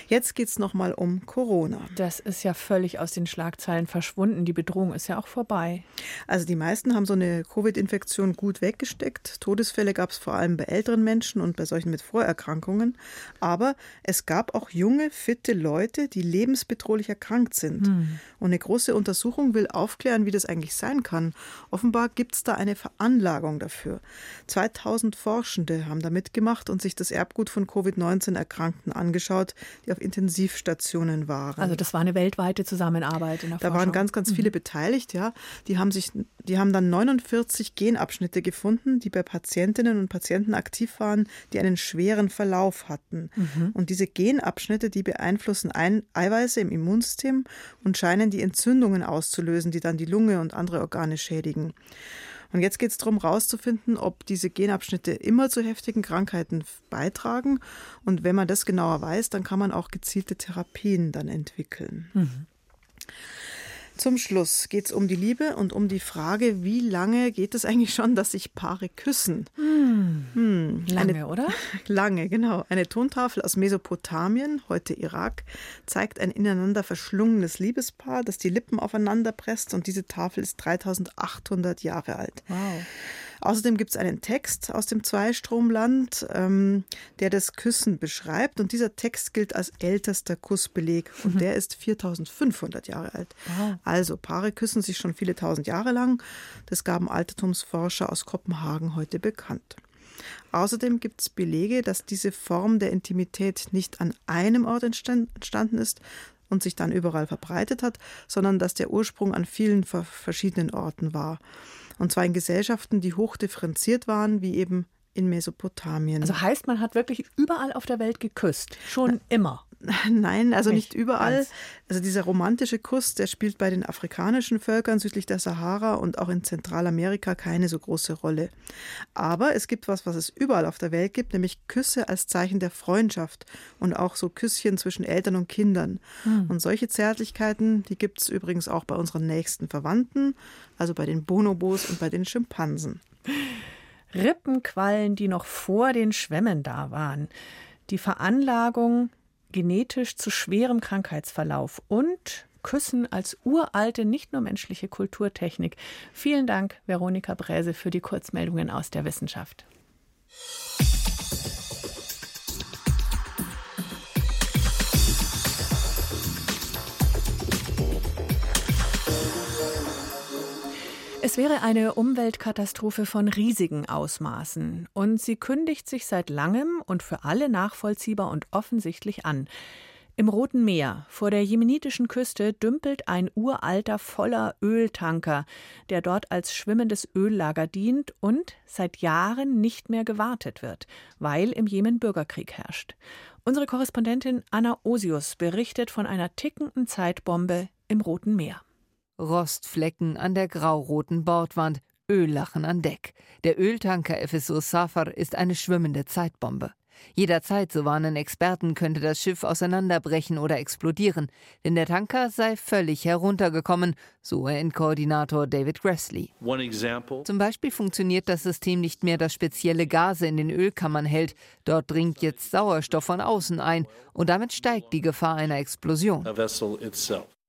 Jetzt 0.08 0.36
geht 0.36 0.50
es 0.50 0.60
nochmal 0.60 0.93
um 0.93 1.26
Corona. 1.26 1.80
Das 1.95 2.19
ist 2.19 2.43
ja 2.43 2.54
völlig 2.54 3.00
aus 3.00 3.12
den 3.12 3.28
Schlagzeilen 3.28 3.88
verschwunden. 3.88 4.45
Die 4.45 4.54
Bedrohung 4.54 4.93
ist 4.93 5.08
ja 5.08 5.17
auch 5.17 5.28
vorbei. 5.28 5.84
Also 6.28 6.45
die 6.45 6.56
meisten 6.56 6.95
haben 6.95 7.06
so 7.06 7.13
eine 7.13 7.43
Covid-Infektion 7.43 8.34
gut 8.34 8.62
weggesteckt. 8.62 9.39
Todesfälle 9.41 9.93
gab 9.93 10.12
es 10.12 10.17
vor 10.17 10.34
allem 10.34 10.58
bei 10.58 10.65
älteren 10.65 11.04
Menschen 11.04 11.41
und 11.41 11.56
bei 11.56 11.65
solchen 11.65 11.91
mit 11.91 12.02
Vorerkrankungen. 12.02 12.97
Aber 13.39 13.76
es 14.04 14.26
gab 14.26 14.54
auch 14.56 14.69
junge, 14.69 15.10
fitte 15.12 15.54
Leute, 15.54 16.08
die 16.08 16.21
lebensbedrohlich 16.21 17.10
erkrankt 17.10 17.54
sind. 17.54 17.88
Hm. 17.88 18.19
Und 18.39 18.47
eine 18.47 18.60
große 18.60 18.93
Untersuchung 18.95 19.54
will 19.54 19.67
aufklären, 19.67 20.26
wie 20.26 20.32
das 20.32 20.45
eigentlich 20.45 20.76
sein 20.76 21.04
kann. 21.04 21.34
Offenbar 21.69 22.10
gibt 22.10 22.36
es 22.36 22.43
da 22.43 22.56
eine 22.56 22.76
Veranlagung 22.76 23.60
dafür. 23.60 24.02
2000 24.47 25.15
Forschende 25.15 25.86
haben 25.88 26.02
da 26.02 26.10
mitgemacht 26.10 26.69
und 26.69 26.82
sich 26.82 26.95
das 26.95 27.12
Erbgut 27.12 27.50
von 27.50 27.67
Covid-19-Erkrankten 27.67 28.91
angeschaut 28.91 29.51
die 29.86 29.92
auf 29.92 30.02
Intensivstationen 30.02 31.28
waren. 31.28 31.62
Also 31.62 31.76
das 31.76 31.94
war 31.94 32.02
eine 32.02 32.16
weltweite 32.16 32.64
Zusammenarbeit 32.64 33.44
in 33.44 33.50
der 33.50 33.60
Da 33.60 33.68
Forschung. 33.68 33.80
waren 33.80 33.92
ganz, 33.92 34.12
ganz 34.12 34.32
viele 34.32 34.50
mhm. 34.50 34.54
beteiligt, 34.54 35.14
ja. 35.14 35.34
Die 35.68 35.78
haben 35.78 35.92
sich, 35.92 36.12
die 36.44 36.58
haben 36.58 36.74
dann 36.74 36.90
49 36.90 37.76
Genabschnitte 37.76 38.42
gefunden, 38.42 39.00
die 39.00 39.10
bei 39.10 39.24
Patientinnen 39.24 40.00
und 40.00 40.10
Patienten 40.10 40.54
aktiv 40.54 41.00
waren, 41.00 41.28
die 41.54 41.60
einen 41.60 41.78
schweren 41.78 42.30
Verlauf 42.30 42.90
hatten. 42.90 43.30
Mhm. 43.36 43.72
Und 43.74 43.90
diese 43.90 44.08
Genabschnitte, 44.08 44.90
die 44.90 45.04
beeinflussen 45.04 45.72
ein 45.72 46.04
Eiweiße 46.14 46.60
im 46.60 46.70
Immunsystem 46.70 47.46
und 47.84 47.98
scheinen 47.98 48.30
die 48.30 48.42
Entzündungen 48.42 49.04
auszulösen, 49.04 49.72
die 49.72 49.80
dann 49.80 49.98
die 49.98 50.06
Lunge 50.06 50.40
und 50.40 50.54
andere 50.54 50.82
Organe 50.82 51.18
schädigen. 51.18 51.74
Und 52.54 52.62
jetzt 52.62 52.80
geht 52.80 52.92
es 52.92 52.98
darum, 52.98 53.22
herauszufinden, 53.22 53.98
ob 53.98 54.26
diese 54.26 54.50
Genabschnitte 54.50 55.12
immer 55.12 55.50
zu 55.50 55.62
heftigen 55.62 56.02
Krankheiten 56.02 56.64
beitragen. 56.90 57.60
Und 58.06 58.24
wenn 58.24 58.36
man 58.36 58.48
das 58.48 58.66
genauer 58.66 59.02
weiß, 59.02 59.30
dann 59.30 59.44
kann 59.44 59.60
man 59.60 59.72
auch 59.72 59.90
gezielte 59.90 60.36
Therapien 60.36 61.12
dann 61.12 61.28
entwickeln. 61.28 62.10
Mhm. 62.14 62.48
Zum 63.97 64.17
Schluss 64.17 64.67
geht 64.69 64.86
es 64.86 64.91
um 64.91 65.08
die 65.08 65.15
Liebe 65.15 65.56
und 65.56 65.73
um 65.73 65.88
die 65.88 65.99
Frage, 65.99 66.63
wie 66.63 66.80
lange 66.80 67.32
geht 67.32 67.54
es 67.54 67.65
eigentlich 67.65 67.93
schon, 67.93 68.15
dass 68.15 68.32
sich 68.32 68.56
Paare 68.56 68.89
küssen? 68.89 69.45
Hm. 69.56 70.25
Hm. 70.34 70.86
Lange, 70.88 71.13
Eine, 71.13 71.27
oder? 71.27 71.47
Lange, 71.88 72.30
genau. 72.30 72.65
Eine 72.69 72.88
Tontafel 72.88 73.43
aus 73.43 73.58
Mesopotamien, 73.58 74.62
heute 74.69 74.93
Irak, 74.93 75.43
zeigt 75.86 76.19
ein 76.19 76.32
ineinander 76.32 76.84
verschlungenes 76.84 77.60
Liebespaar, 77.60 78.23
das 78.23 78.38
die 78.38 78.49
Lippen 78.49 78.80
aufeinander 78.80 79.32
presst 79.32 79.73
und 79.73 79.88
diese 79.88 80.06
Tafel 80.06 80.43
ist 80.43 80.58
3800 80.58 81.84
Jahre 81.84 82.15
alt. 82.15 82.43
Wow. 82.47 82.58
Außerdem 83.41 83.75
gibt 83.75 83.89
es 83.91 83.97
einen 83.97 84.21
Text 84.21 84.71
aus 84.73 84.86
dem 84.86 85.04
Zweistromland, 85.04 86.27
ähm, 86.32 86.84
der 87.19 87.32
das 87.32 87.54
Küssen 87.54 87.97
beschreibt. 87.97 88.60
Und 88.60 88.71
dieser 88.71 88.95
Text 88.95 89.34
gilt 89.34 89.56
als 89.56 89.71
ältester 89.80 90.36
Kussbeleg. 90.36 91.12
Und 91.23 91.36
mhm. 91.36 91.39
der 91.39 91.56
ist 91.56 91.75
4500 91.75 92.88
Jahre 92.88 93.15
alt. 93.15 93.36
Wow. 93.58 93.75
Also 93.84 94.15
Paare 94.15 94.51
küssen 94.51 94.84
sich 94.84 94.97
schon 94.97 95.15
viele 95.15 95.36
tausend 95.36 95.65
Jahre 95.65 95.91
lang. 95.91 96.21
Das 96.67 96.84
gaben 96.84 97.10
Altertumsforscher 97.10 98.12
aus 98.12 98.25
Kopenhagen 98.25 98.95
heute 98.95 99.19
bekannt. 99.19 99.75
Außerdem 100.51 100.99
gibt 100.99 101.21
es 101.21 101.30
Belege, 101.30 101.82
dass 101.82 102.06
diese 102.06 102.32
Form 102.32 102.77
der 102.77 102.91
Intimität 102.91 103.69
nicht 103.71 104.01
an 104.01 104.13
einem 104.27 104.65
Ort 104.65 104.84
entstanden 104.84 105.77
ist 105.77 106.01
und 106.49 106.62
sich 106.62 106.75
dann 106.75 106.91
überall 106.91 107.25
verbreitet 107.25 107.82
hat, 107.82 107.97
sondern 108.27 108.60
dass 108.60 108.73
der 108.73 108.91
Ursprung 108.91 109.34
an 109.34 109.45
vielen 109.45 109.84
verschiedenen 109.84 110.71
Orten 110.71 111.13
war. 111.13 111.39
Und 111.99 112.12
zwar 112.12 112.25
in 112.25 112.34
Gesellschaften, 112.34 113.01
die 113.01 113.13
hoch 113.13 113.38
differenziert 113.38 114.08
waren, 114.08 114.41
wie 114.41 114.56
eben 114.56 114.86
in 115.13 115.27
Mesopotamien. 115.27 116.21
Also 116.21 116.41
heißt, 116.41 116.67
man 116.67 116.80
hat 116.80 116.95
wirklich 116.95 117.25
überall 117.36 117.73
auf 117.73 117.86
der 117.86 117.99
Welt 117.99 118.19
geküsst, 118.19 118.77
schon 118.88 119.15
Na, 119.15 119.19
immer. 119.30 119.65
Nein, 120.10 120.54
also 120.54 120.70
nicht, 120.70 120.94
nicht 120.94 121.02
überall. 121.02 121.38
Ganz. 121.38 121.50
Also 121.89 122.02
dieser 122.02 122.24
romantische 122.24 122.80
Kuss, 122.80 123.15
der 123.15 123.28
spielt 123.28 123.58
bei 123.58 123.70
den 123.70 123.86
afrikanischen 123.86 124.60
Völkern 124.60 125.00
südlich 125.00 125.26
der 125.26 125.39
Sahara 125.39 125.96
und 125.96 126.20
auch 126.20 126.30
in 126.30 126.44
Zentralamerika 126.44 127.36
keine 127.36 127.67
so 127.67 127.80
große 127.80 128.13
Rolle. 128.13 128.50
Aber 129.13 129.56
es 129.56 129.67
gibt 129.67 129.88
was, 129.88 130.06
was 130.06 130.15
es 130.15 130.30
überall 130.30 130.65
auf 130.65 130.78
der 130.78 130.91
Welt 130.91 131.13
gibt, 131.13 131.34
nämlich 131.34 131.67
Küsse 131.67 132.08
als 132.08 132.28
Zeichen 132.28 132.60
der 132.60 132.72
Freundschaft 132.72 133.46
und 133.80 133.94
auch 133.94 134.15
so 134.15 134.30
Küsschen 134.30 134.78
zwischen 134.78 135.04
Eltern 135.04 135.36
und 135.36 135.50
Kindern. 135.50 136.00
Hm. 136.24 136.46
Und 136.50 136.62
solche 136.62 136.88
Zärtlichkeiten, 136.88 137.84
die 137.84 137.98
gibt 137.98 138.22
es 138.22 138.30
übrigens 138.30 138.67
auch 138.67 138.86
bei 138.86 138.96
unseren 138.96 139.26
nächsten 139.26 139.67
Verwandten, 139.67 140.36
also 140.78 140.94
bei 140.94 141.06
den 141.06 141.26
Bonobos 141.26 141.89
und 141.89 142.00
bei 142.00 142.10
den 142.10 142.26
Schimpansen. 142.26 143.02
Rippenquallen, 144.13 145.15
die 145.15 145.28
noch 145.28 145.46
vor 145.46 145.94
den 145.94 146.12
Schwämmen 146.12 146.63
da 146.63 146.91
waren. 146.91 147.28
Die 147.89 147.98
Veranlagung 147.98 149.10
genetisch 149.52 150.16
zu 150.16 150.30
schwerem 150.30 150.82
Krankheitsverlauf 150.82 151.82
und 151.88 152.48
Küssen 152.64 153.12
als 153.12 153.38
uralte, 153.44 154.06
nicht 154.06 154.34
nur 154.34 154.42
menschliche 154.42 154.88
Kulturtechnik. 154.88 155.78
Vielen 156.14 156.48
Dank, 156.48 156.80
Veronika 156.86 157.34
Bräse, 157.34 157.74
für 157.74 157.90
die 157.90 158.02
Kurzmeldungen 158.02 158.70
aus 158.70 158.90
der 158.92 159.06
Wissenschaft. 159.06 159.66
Es 171.32 171.38
wäre 171.38 171.62
eine 171.62 171.94
Umweltkatastrophe 171.94 173.06
von 173.06 173.30
riesigen 173.30 173.88
Ausmaßen 173.88 174.89
und 174.91 175.22
sie 175.22 175.38
kündigt 175.38 175.88
sich 175.88 176.06
seit 176.06 176.30
langem 176.30 176.84
und 176.86 177.04
für 177.04 177.24
alle 177.24 177.48
nachvollziehbar 177.48 178.30
und 178.30 178.48
offensichtlich 178.52 179.26
an. 179.26 179.48
Im 180.17 180.28
Roten 180.28 180.65
Meer 180.65 181.06
vor 181.08 181.32
der 181.32 181.46
jemenitischen 181.46 182.10
Küste 182.10 182.52
dümpelt 182.52 183.08
ein 183.08 183.32
uralter 183.34 183.98
voller 183.98 184.58
Öltanker, 184.62 185.46
der 185.89 186.02
dort 186.02 186.30
als 186.34 186.54
schwimmendes 186.54 187.08
Öllager 187.15 187.65
dient 187.65 188.13
und 188.20 188.58
seit 188.65 188.98
Jahren 188.98 189.62
nicht 189.62 189.88
mehr 189.88 190.04
gewartet 190.04 190.62
wird, 190.62 190.86
weil 191.17 191.54
im 191.54 191.65
Jemen 191.65 191.98
Bürgerkrieg 191.98 192.52
herrscht. 192.52 192.96
Unsere 193.46 193.67
Korrespondentin 193.67 194.44
Anna 194.52 194.80
Osius 194.84 195.38
berichtet 195.38 195.91
von 195.91 196.06
einer 196.06 196.36
tickenden 196.36 196.88
Zeitbombe 196.88 197.70
im 197.88 198.02
Roten 198.02 198.36
Meer. 198.36 198.60
Rostflecken 199.22 200.18
an 200.18 200.34
der 200.34 200.48
grauroten 200.48 201.24
Bordwand, 201.24 201.80
Öllachen 202.10 202.66
an 202.66 202.82
Deck. 202.82 203.14
Der 203.44 203.60
Öltanker 203.60 204.16
FSO 204.28 204.60
Safar 204.60 205.16
ist 205.16 205.36
eine 205.36 205.56
schwimmende 205.56 206.06
Zeitbombe. 206.06 206.72
Jederzeit, 207.16 207.72
so 207.72 207.86
warnen 207.86 208.16
Experten, 208.16 208.74
könnte 208.74 209.00
das 209.00 209.20
Schiff 209.20 209.44
auseinanderbrechen 209.44 210.38
oder 210.38 210.60
explodieren, 210.60 211.32
denn 211.64 211.76
der 211.76 211.86
Tanker 211.86 212.30
sei 212.30 212.56
völlig 212.56 213.06
heruntergekommen, 213.06 213.96
so 214.22 214.42
UN-Koordinator 214.42 215.48
David 215.48 215.82
Grassley. 215.82 216.32
Zum 217.26 217.38
Beispiel 217.38 217.72
funktioniert 217.72 218.30
das 218.30 218.44
System 218.44 218.82
nicht 218.82 219.04
mehr, 219.04 219.18
das 219.18 219.34
spezielle 219.34 219.88
Gase 219.88 220.28
in 220.28 220.38
den 220.38 220.50
Ölkammern 220.50 221.06
hält. 221.06 221.36
Dort 221.66 221.90
dringt 221.90 222.22
jetzt 222.22 222.52
Sauerstoff 222.52 223.06
von 223.06 223.22
außen 223.22 223.60
ein 223.60 223.88
und 224.14 224.30
damit 224.30 224.54
steigt 224.54 224.94
die 224.94 225.02
Gefahr 225.02 225.36
einer 225.36 225.58
Explosion. 225.58 226.24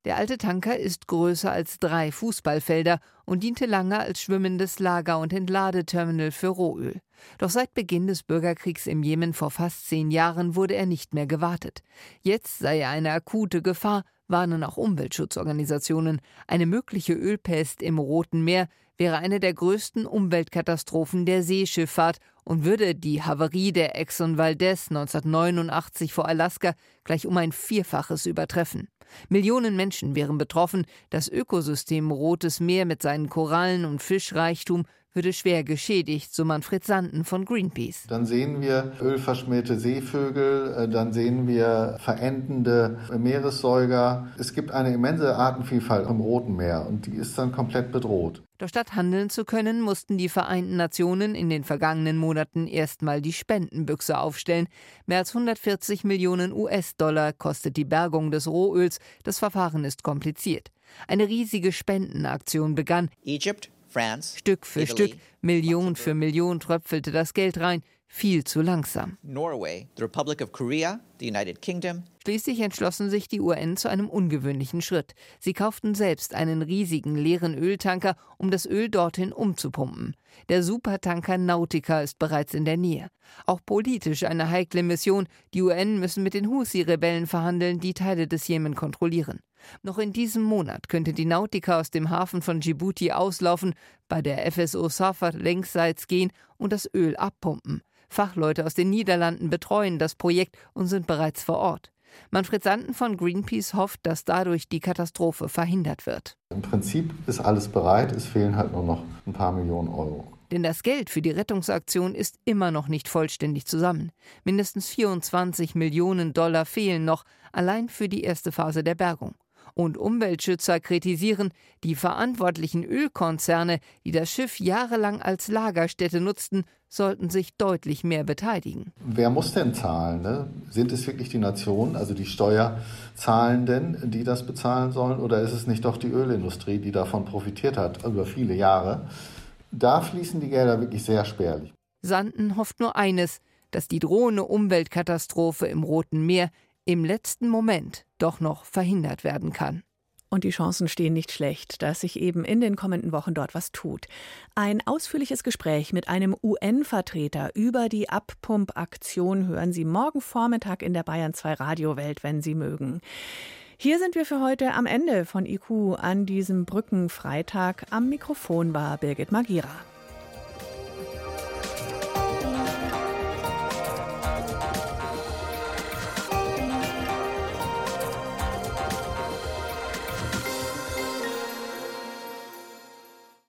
Der 0.05 0.17
alte 0.17 0.37
Tanker 0.37 0.77
ist 0.77 1.07
größer 1.07 1.53
als 1.53 1.79
drei 1.79 2.11
Fußballfelder 2.11 2.99
und 3.25 3.45
diente 3.45 3.67
lange 3.67 4.01
als 4.01 4.21
schwimmendes 4.21 4.81
Lager- 4.81 5.21
und 5.21 5.33
Entladeterminal 5.33 6.33
für 6.33 6.49
Rohöl. 6.49 7.01
Doch 7.38 7.51
seit 7.51 7.73
Beginn 7.73 8.09
des 8.09 8.25
Bürgerkriegs 8.25 8.88
im 8.88 9.05
Jemen 9.05 9.33
vor 9.33 9.53
fast 9.53 9.87
zehn 9.87 10.11
Jahren 10.11 10.57
wurde 10.57 10.75
er 10.75 10.87
nicht 10.87 11.15
mehr 11.15 11.29
gewartet. 11.29 11.83
Jetzt 12.21 12.59
sei 12.59 12.81
er 12.81 12.91
eine 12.91 13.12
akute 13.12 13.62
Gefahr, 13.62 14.03
warnen 14.27 14.65
auch 14.65 14.77
Umweltschutzorganisationen. 14.77 16.21
Eine 16.49 16.67
mögliche 16.67 17.12
Ölpest 17.12 17.81
im 17.81 17.99
Roten 17.99 18.43
Meer 18.43 18.67
wäre 18.97 19.19
eine 19.19 19.38
der 19.38 19.55
größten 19.55 20.07
Umweltkatastrophen 20.07 21.27
der 21.27 21.45
Seeschifffahrt 21.45 22.19
und 22.45 22.65
würde 22.65 22.97
die 22.97 23.23
Havarie 23.23 23.73
der 23.73 23.97
Exxon 23.97 24.37
Valdez 24.37 24.88
1989 24.91 26.12
vor 26.12 26.27
Alaska 26.27 26.75
gleich 27.05 27.27
um 27.27 27.37
ein 27.37 27.53
Vierfaches 27.53 28.27
übertreffen. 28.27 28.88
Millionen 29.29 29.77
Menschen 29.77 30.14
wären 30.14 30.38
betroffen, 30.38 30.87
das 31.11 31.29
Ökosystem 31.29 32.11
Rotes 32.11 32.61
Meer 32.61 32.87
mit 32.87 33.03
seinen 33.03 33.29
Korallen 33.29 33.85
und 33.85 34.03
Fischreichtum 34.03 34.85
würde 35.14 35.33
schwer 35.33 35.62
geschädigt, 35.64 36.35
so 36.35 36.44
Manfred 36.44 36.85
Sanden 36.85 37.25
von 37.25 37.44
Greenpeace. 37.44 38.07
Dann 38.09 38.25
sehen 38.25 38.62
wir 38.62 38.92
ölverschmierte 39.01 39.79
Seevögel, 39.79 40.75
äh, 40.75 40.88
dann 40.88 41.12
sehen 41.12 41.46
wir 41.46 41.96
verendende 41.98 42.98
Meeressäuger. 43.16 44.29
Es 44.38 44.55
gibt 44.55 44.70
eine 44.70 44.92
immense 44.92 45.37
Artenvielfalt 45.37 46.09
im 46.09 46.20
Roten 46.20 46.57
Meer 46.57 46.87
und 46.88 47.07
die 47.07 47.16
ist 47.16 47.37
dann 47.37 47.53
komplett 47.53 47.92
bedroht. 47.92 48.42
Doch 48.62 48.68
statt 48.68 48.94
handeln 48.94 49.29
zu 49.29 49.44
können, 49.44 49.81
mussten 49.81 50.18
die 50.18 50.29
Vereinten 50.29 50.77
Nationen 50.77 51.35
in 51.35 51.51
den 51.51 51.64
vergangenen 51.64 52.16
Monaten 52.16 52.68
erstmal 52.68 53.20
die 53.20 53.33
Spendenbüchse 53.33 54.16
aufstellen. 54.16 54.68
Mehr 55.05 55.18
als 55.18 55.31
140 55.31 56.05
Millionen 56.05 56.53
US-Dollar 56.53 57.33
kostet 57.33 57.77
die 57.77 57.85
Bergung 57.85 58.31
des 58.31 58.46
Rohöls. 58.46 59.01
Das 59.25 59.40
Verfahren 59.40 59.85
ist 59.85 60.05
kompliziert. 60.05 60.70
Eine 61.09 61.27
riesige 61.27 61.72
Spendenaktion 61.72 62.77
begann. 62.77 63.11
Egypt, 63.25 63.68
France, 63.88 64.38
Stück 64.38 64.64
für 64.64 64.83
Italy, 64.83 65.09
Stück, 65.09 65.20
Million 65.40 65.96
für 65.96 66.14
Million 66.14 66.61
tröpfelte 66.61 67.11
das 67.11 67.35
Geld 67.35 67.59
rein 67.59 67.83
viel 68.14 68.44
zu 68.44 68.61
langsam. 68.61 69.16
Norway, 69.22 69.88
the 69.96 70.03
Republic 70.03 70.42
of 70.42 70.53
Korea, 70.53 71.01
the 71.18 71.27
United 71.27 71.62
Kingdom. 71.62 72.03
Schließlich 72.22 72.61
entschlossen 72.61 73.09
sich 73.09 73.27
die 73.27 73.40
UN 73.40 73.79
zu 73.79 73.88
einem 73.88 74.09
ungewöhnlichen 74.11 74.83
Schritt. 74.83 75.14
Sie 75.40 75.55
kauften 75.55 75.94
selbst 75.94 76.35
einen 76.35 76.61
riesigen 76.61 77.16
leeren 77.16 77.57
Öltanker, 77.57 78.16
um 78.37 78.51
das 78.51 78.66
Öl 78.66 78.90
dorthin 78.90 79.33
umzupumpen. 79.33 80.14
Der 80.51 80.62
Supertanker 80.62 81.38
Nautica 81.38 82.03
ist 82.03 82.18
bereits 82.18 82.53
in 82.53 82.66
der 82.66 82.77
Nähe. 82.77 83.09
Auch 83.46 83.61
politisch 83.64 84.25
eine 84.25 84.51
heikle 84.51 84.83
Mission. 84.83 85.27
Die 85.55 85.62
UN 85.62 85.98
müssen 85.98 86.22
mit 86.22 86.35
den 86.35 86.48
Husi-Rebellen 86.48 87.27
verhandeln, 87.27 87.81
die 87.81 87.94
Teile 87.94 88.29
des 88.29 88.46
Jemen 88.46 88.75
kontrollieren. 88.75 89.40
Noch 89.83 89.98
in 89.98 90.12
diesem 90.12 90.42
Monat 90.42 90.90
könnte 90.90 91.14
die 91.14 91.25
Nautica 91.25 91.81
aus 91.81 91.90
dem 91.90 92.11
Hafen 92.11 92.42
von 92.42 92.61
Djibouti 92.61 93.11
auslaufen, 93.12 93.75
bei 94.09 94.20
der 94.20 94.53
FSO 94.53 94.90
Safar 94.90 95.33
längsseits 95.33 96.09
gehen 96.09 96.31
und 96.59 96.75
das 96.75 96.88
Öl 96.94 97.16
abpumpen. 97.16 97.81
Fachleute 98.12 98.64
aus 98.66 98.75
den 98.75 98.90
Niederlanden 98.90 99.51
betreuen 99.51 99.98
das 99.98 100.14
Projekt 100.14 100.57
und 100.75 100.87
sind 100.87 101.07
bereits 101.07 101.42
vor 101.42 101.59
Ort. 101.59 101.90
Manfred 102.31 102.62
Sanden 102.62 102.94
von 102.94 103.16
Greenpeace 103.16 103.75
hofft, 103.75 104.01
dass 104.05 104.25
dadurch 104.25 104.68
die 104.68 104.81
Katastrophe 104.81 105.48
verhindert 105.48 106.07
wird. 106.07 106.37
Im 106.51 106.62
Prinzip 106.62 107.12
ist 107.27 107.40
alles 107.40 107.68
bereit, 107.68 108.12
es 108.12 108.27
fehlen 108.27 108.57
halt 108.57 108.72
nur 108.72 108.85
noch 108.85 109.03
ein 109.27 109.33
paar 109.33 109.53
Millionen 109.53 109.88
Euro. 109.88 110.33
Denn 110.51 110.62
das 110.62 110.83
Geld 110.83 111.09
für 111.09 111.22
die 111.22 111.31
Rettungsaktion 111.31 112.14
ist 112.14 112.38
immer 112.44 112.70
noch 112.70 112.88
nicht 112.88 113.09
vollständig 113.09 113.64
zusammen. 113.64 114.12
Mindestens 114.44 114.88
24 114.90 115.75
Millionen 115.75 116.35
Dollar 116.35 116.66
fehlen 116.66 117.07
noch, 117.07 117.25
allein 117.53 117.88
für 117.88 118.09
die 118.11 118.22
erste 118.22 118.53
Phase 118.53 118.85
der 118.85 118.94
Bergung. 118.94 119.35
Und 119.75 119.97
Umweltschützer 119.97 120.81
kritisieren, 120.81 121.51
die 121.85 121.95
verantwortlichen 121.95 122.85
Ölkonzerne, 122.85 123.79
die 124.05 124.13
das 124.13 124.31
Schiff 124.31 124.61
jahrelang 124.61 125.23
als 125.23 125.49
Lagerstätte 125.49 126.21
nutzten, 126.21 126.65
sollten 126.89 127.31
sich 127.31 127.57
deutlich 127.57 128.05
mehr 128.05 128.23
beteiligen. 128.23 128.93
Wer 129.03 129.31
muss 129.31 129.55
denn 129.55 129.73
zahlen? 129.73 130.21
Ne? 130.21 130.51
Sind 130.71 130.93
es 130.93 131.07
wirklich 131.07 131.31
die 131.31 131.39
Nationen, 131.39 131.97
also 131.97 132.13
die 132.13 132.27
Steuerzahlenden, 132.27 134.11
die 134.11 134.25
das 134.25 134.47
bezahlen 134.47 134.93
sollen? 134.93 135.19
Oder 135.19 135.41
ist 135.41 135.53
es 135.53 135.67
nicht 135.67 135.87
doch 135.87 135.97
die 135.97 136.11
Ölindustrie, 136.11 136.79
die 136.79 136.93
davon 136.93 137.25
profitiert 137.25 137.79
hat 137.79 138.05
über 138.05 138.27
viele 138.27 138.55
Jahre? 138.55 139.09
Da 139.71 140.03
fließen 140.03 140.39
die 140.41 140.51
Gelder 140.51 140.81
wirklich 140.81 141.03
sehr 141.03 141.25
spärlich. 141.25 141.73
Sanden 142.03 142.57
hofft 142.57 142.79
nur 142.79 142.95
eines, 142.95 143.41
dass 143.71 143.89
die 143.89 143.99
drohende 143.99 144.45
Umweltkatastrophe 144.45 145.67
im 145.67 145.83
Roten 145.83 146.27
Meer 146.27 146.51
im 146.85 147.05
letzten 147.05 147.49
Moment 147.49 148.05
doch 148.18 148.40
noch 148.40 148.64
verhindert 148.64 149.25
werden 149.25 149.53
kann. 149.53 149.83
Und 150.33 150.45
die 150.45 150.51
Chancen 150.51 150.88
stehen 150.88 151.12
nicht 151.12 151.31
schlecht, 151.31 151.83
dass 151.83 152.01
sich 152.01 152.18
eben 152.18 152.47
in 152.47 152.62
den 152.62 152.75
kommenden 152.75 153.12
Wochen 153.12 153.35
dort 153.35 153.55
was 153.55 153.71
tut. 153.71 154.07
Ein 154.55 154.81
ausführliches 154.87 155.42
Gespräch 155.42 155.92
mit 155.92 156.09
einem 156.09 156.35
UN-Vertreter 156.42 157.51
über 157.55 157.90
die 157.90 158.09
Abpumpaktion 158.09 159.47
hören 159.47 159.75
Sie 159.75 159.85
morgen 159.85 160.23
Vormittag 160.23 160.83
in 160.83 160.95
der 160.95 161.03
Bayern 161.03 161.35
2 161.35 161.53
Radiowelt, 161.53 162.23
wenn 162.23 162.40
Sie 162.40 162.55
mögen. 162.55 163.03
Hier 163.77 163.99
sind 163.99 164.14
wir 164.14 164.25
für 164.25 164.40
heute 164.40 164.73
am 164.73 164.87
Ende 164.87 165.27
von 165.27 165.45
IQ 165.45 165.99
an 165.99 166.25
diesem 166.25 166.64
Brückenfreitag. 166.64 167.85
Am 167.90 168.09
Mikrofon 168.09 168.73
war 168.73 168.97
Birgit 168.97 169.33
Magira. 169.33 169.68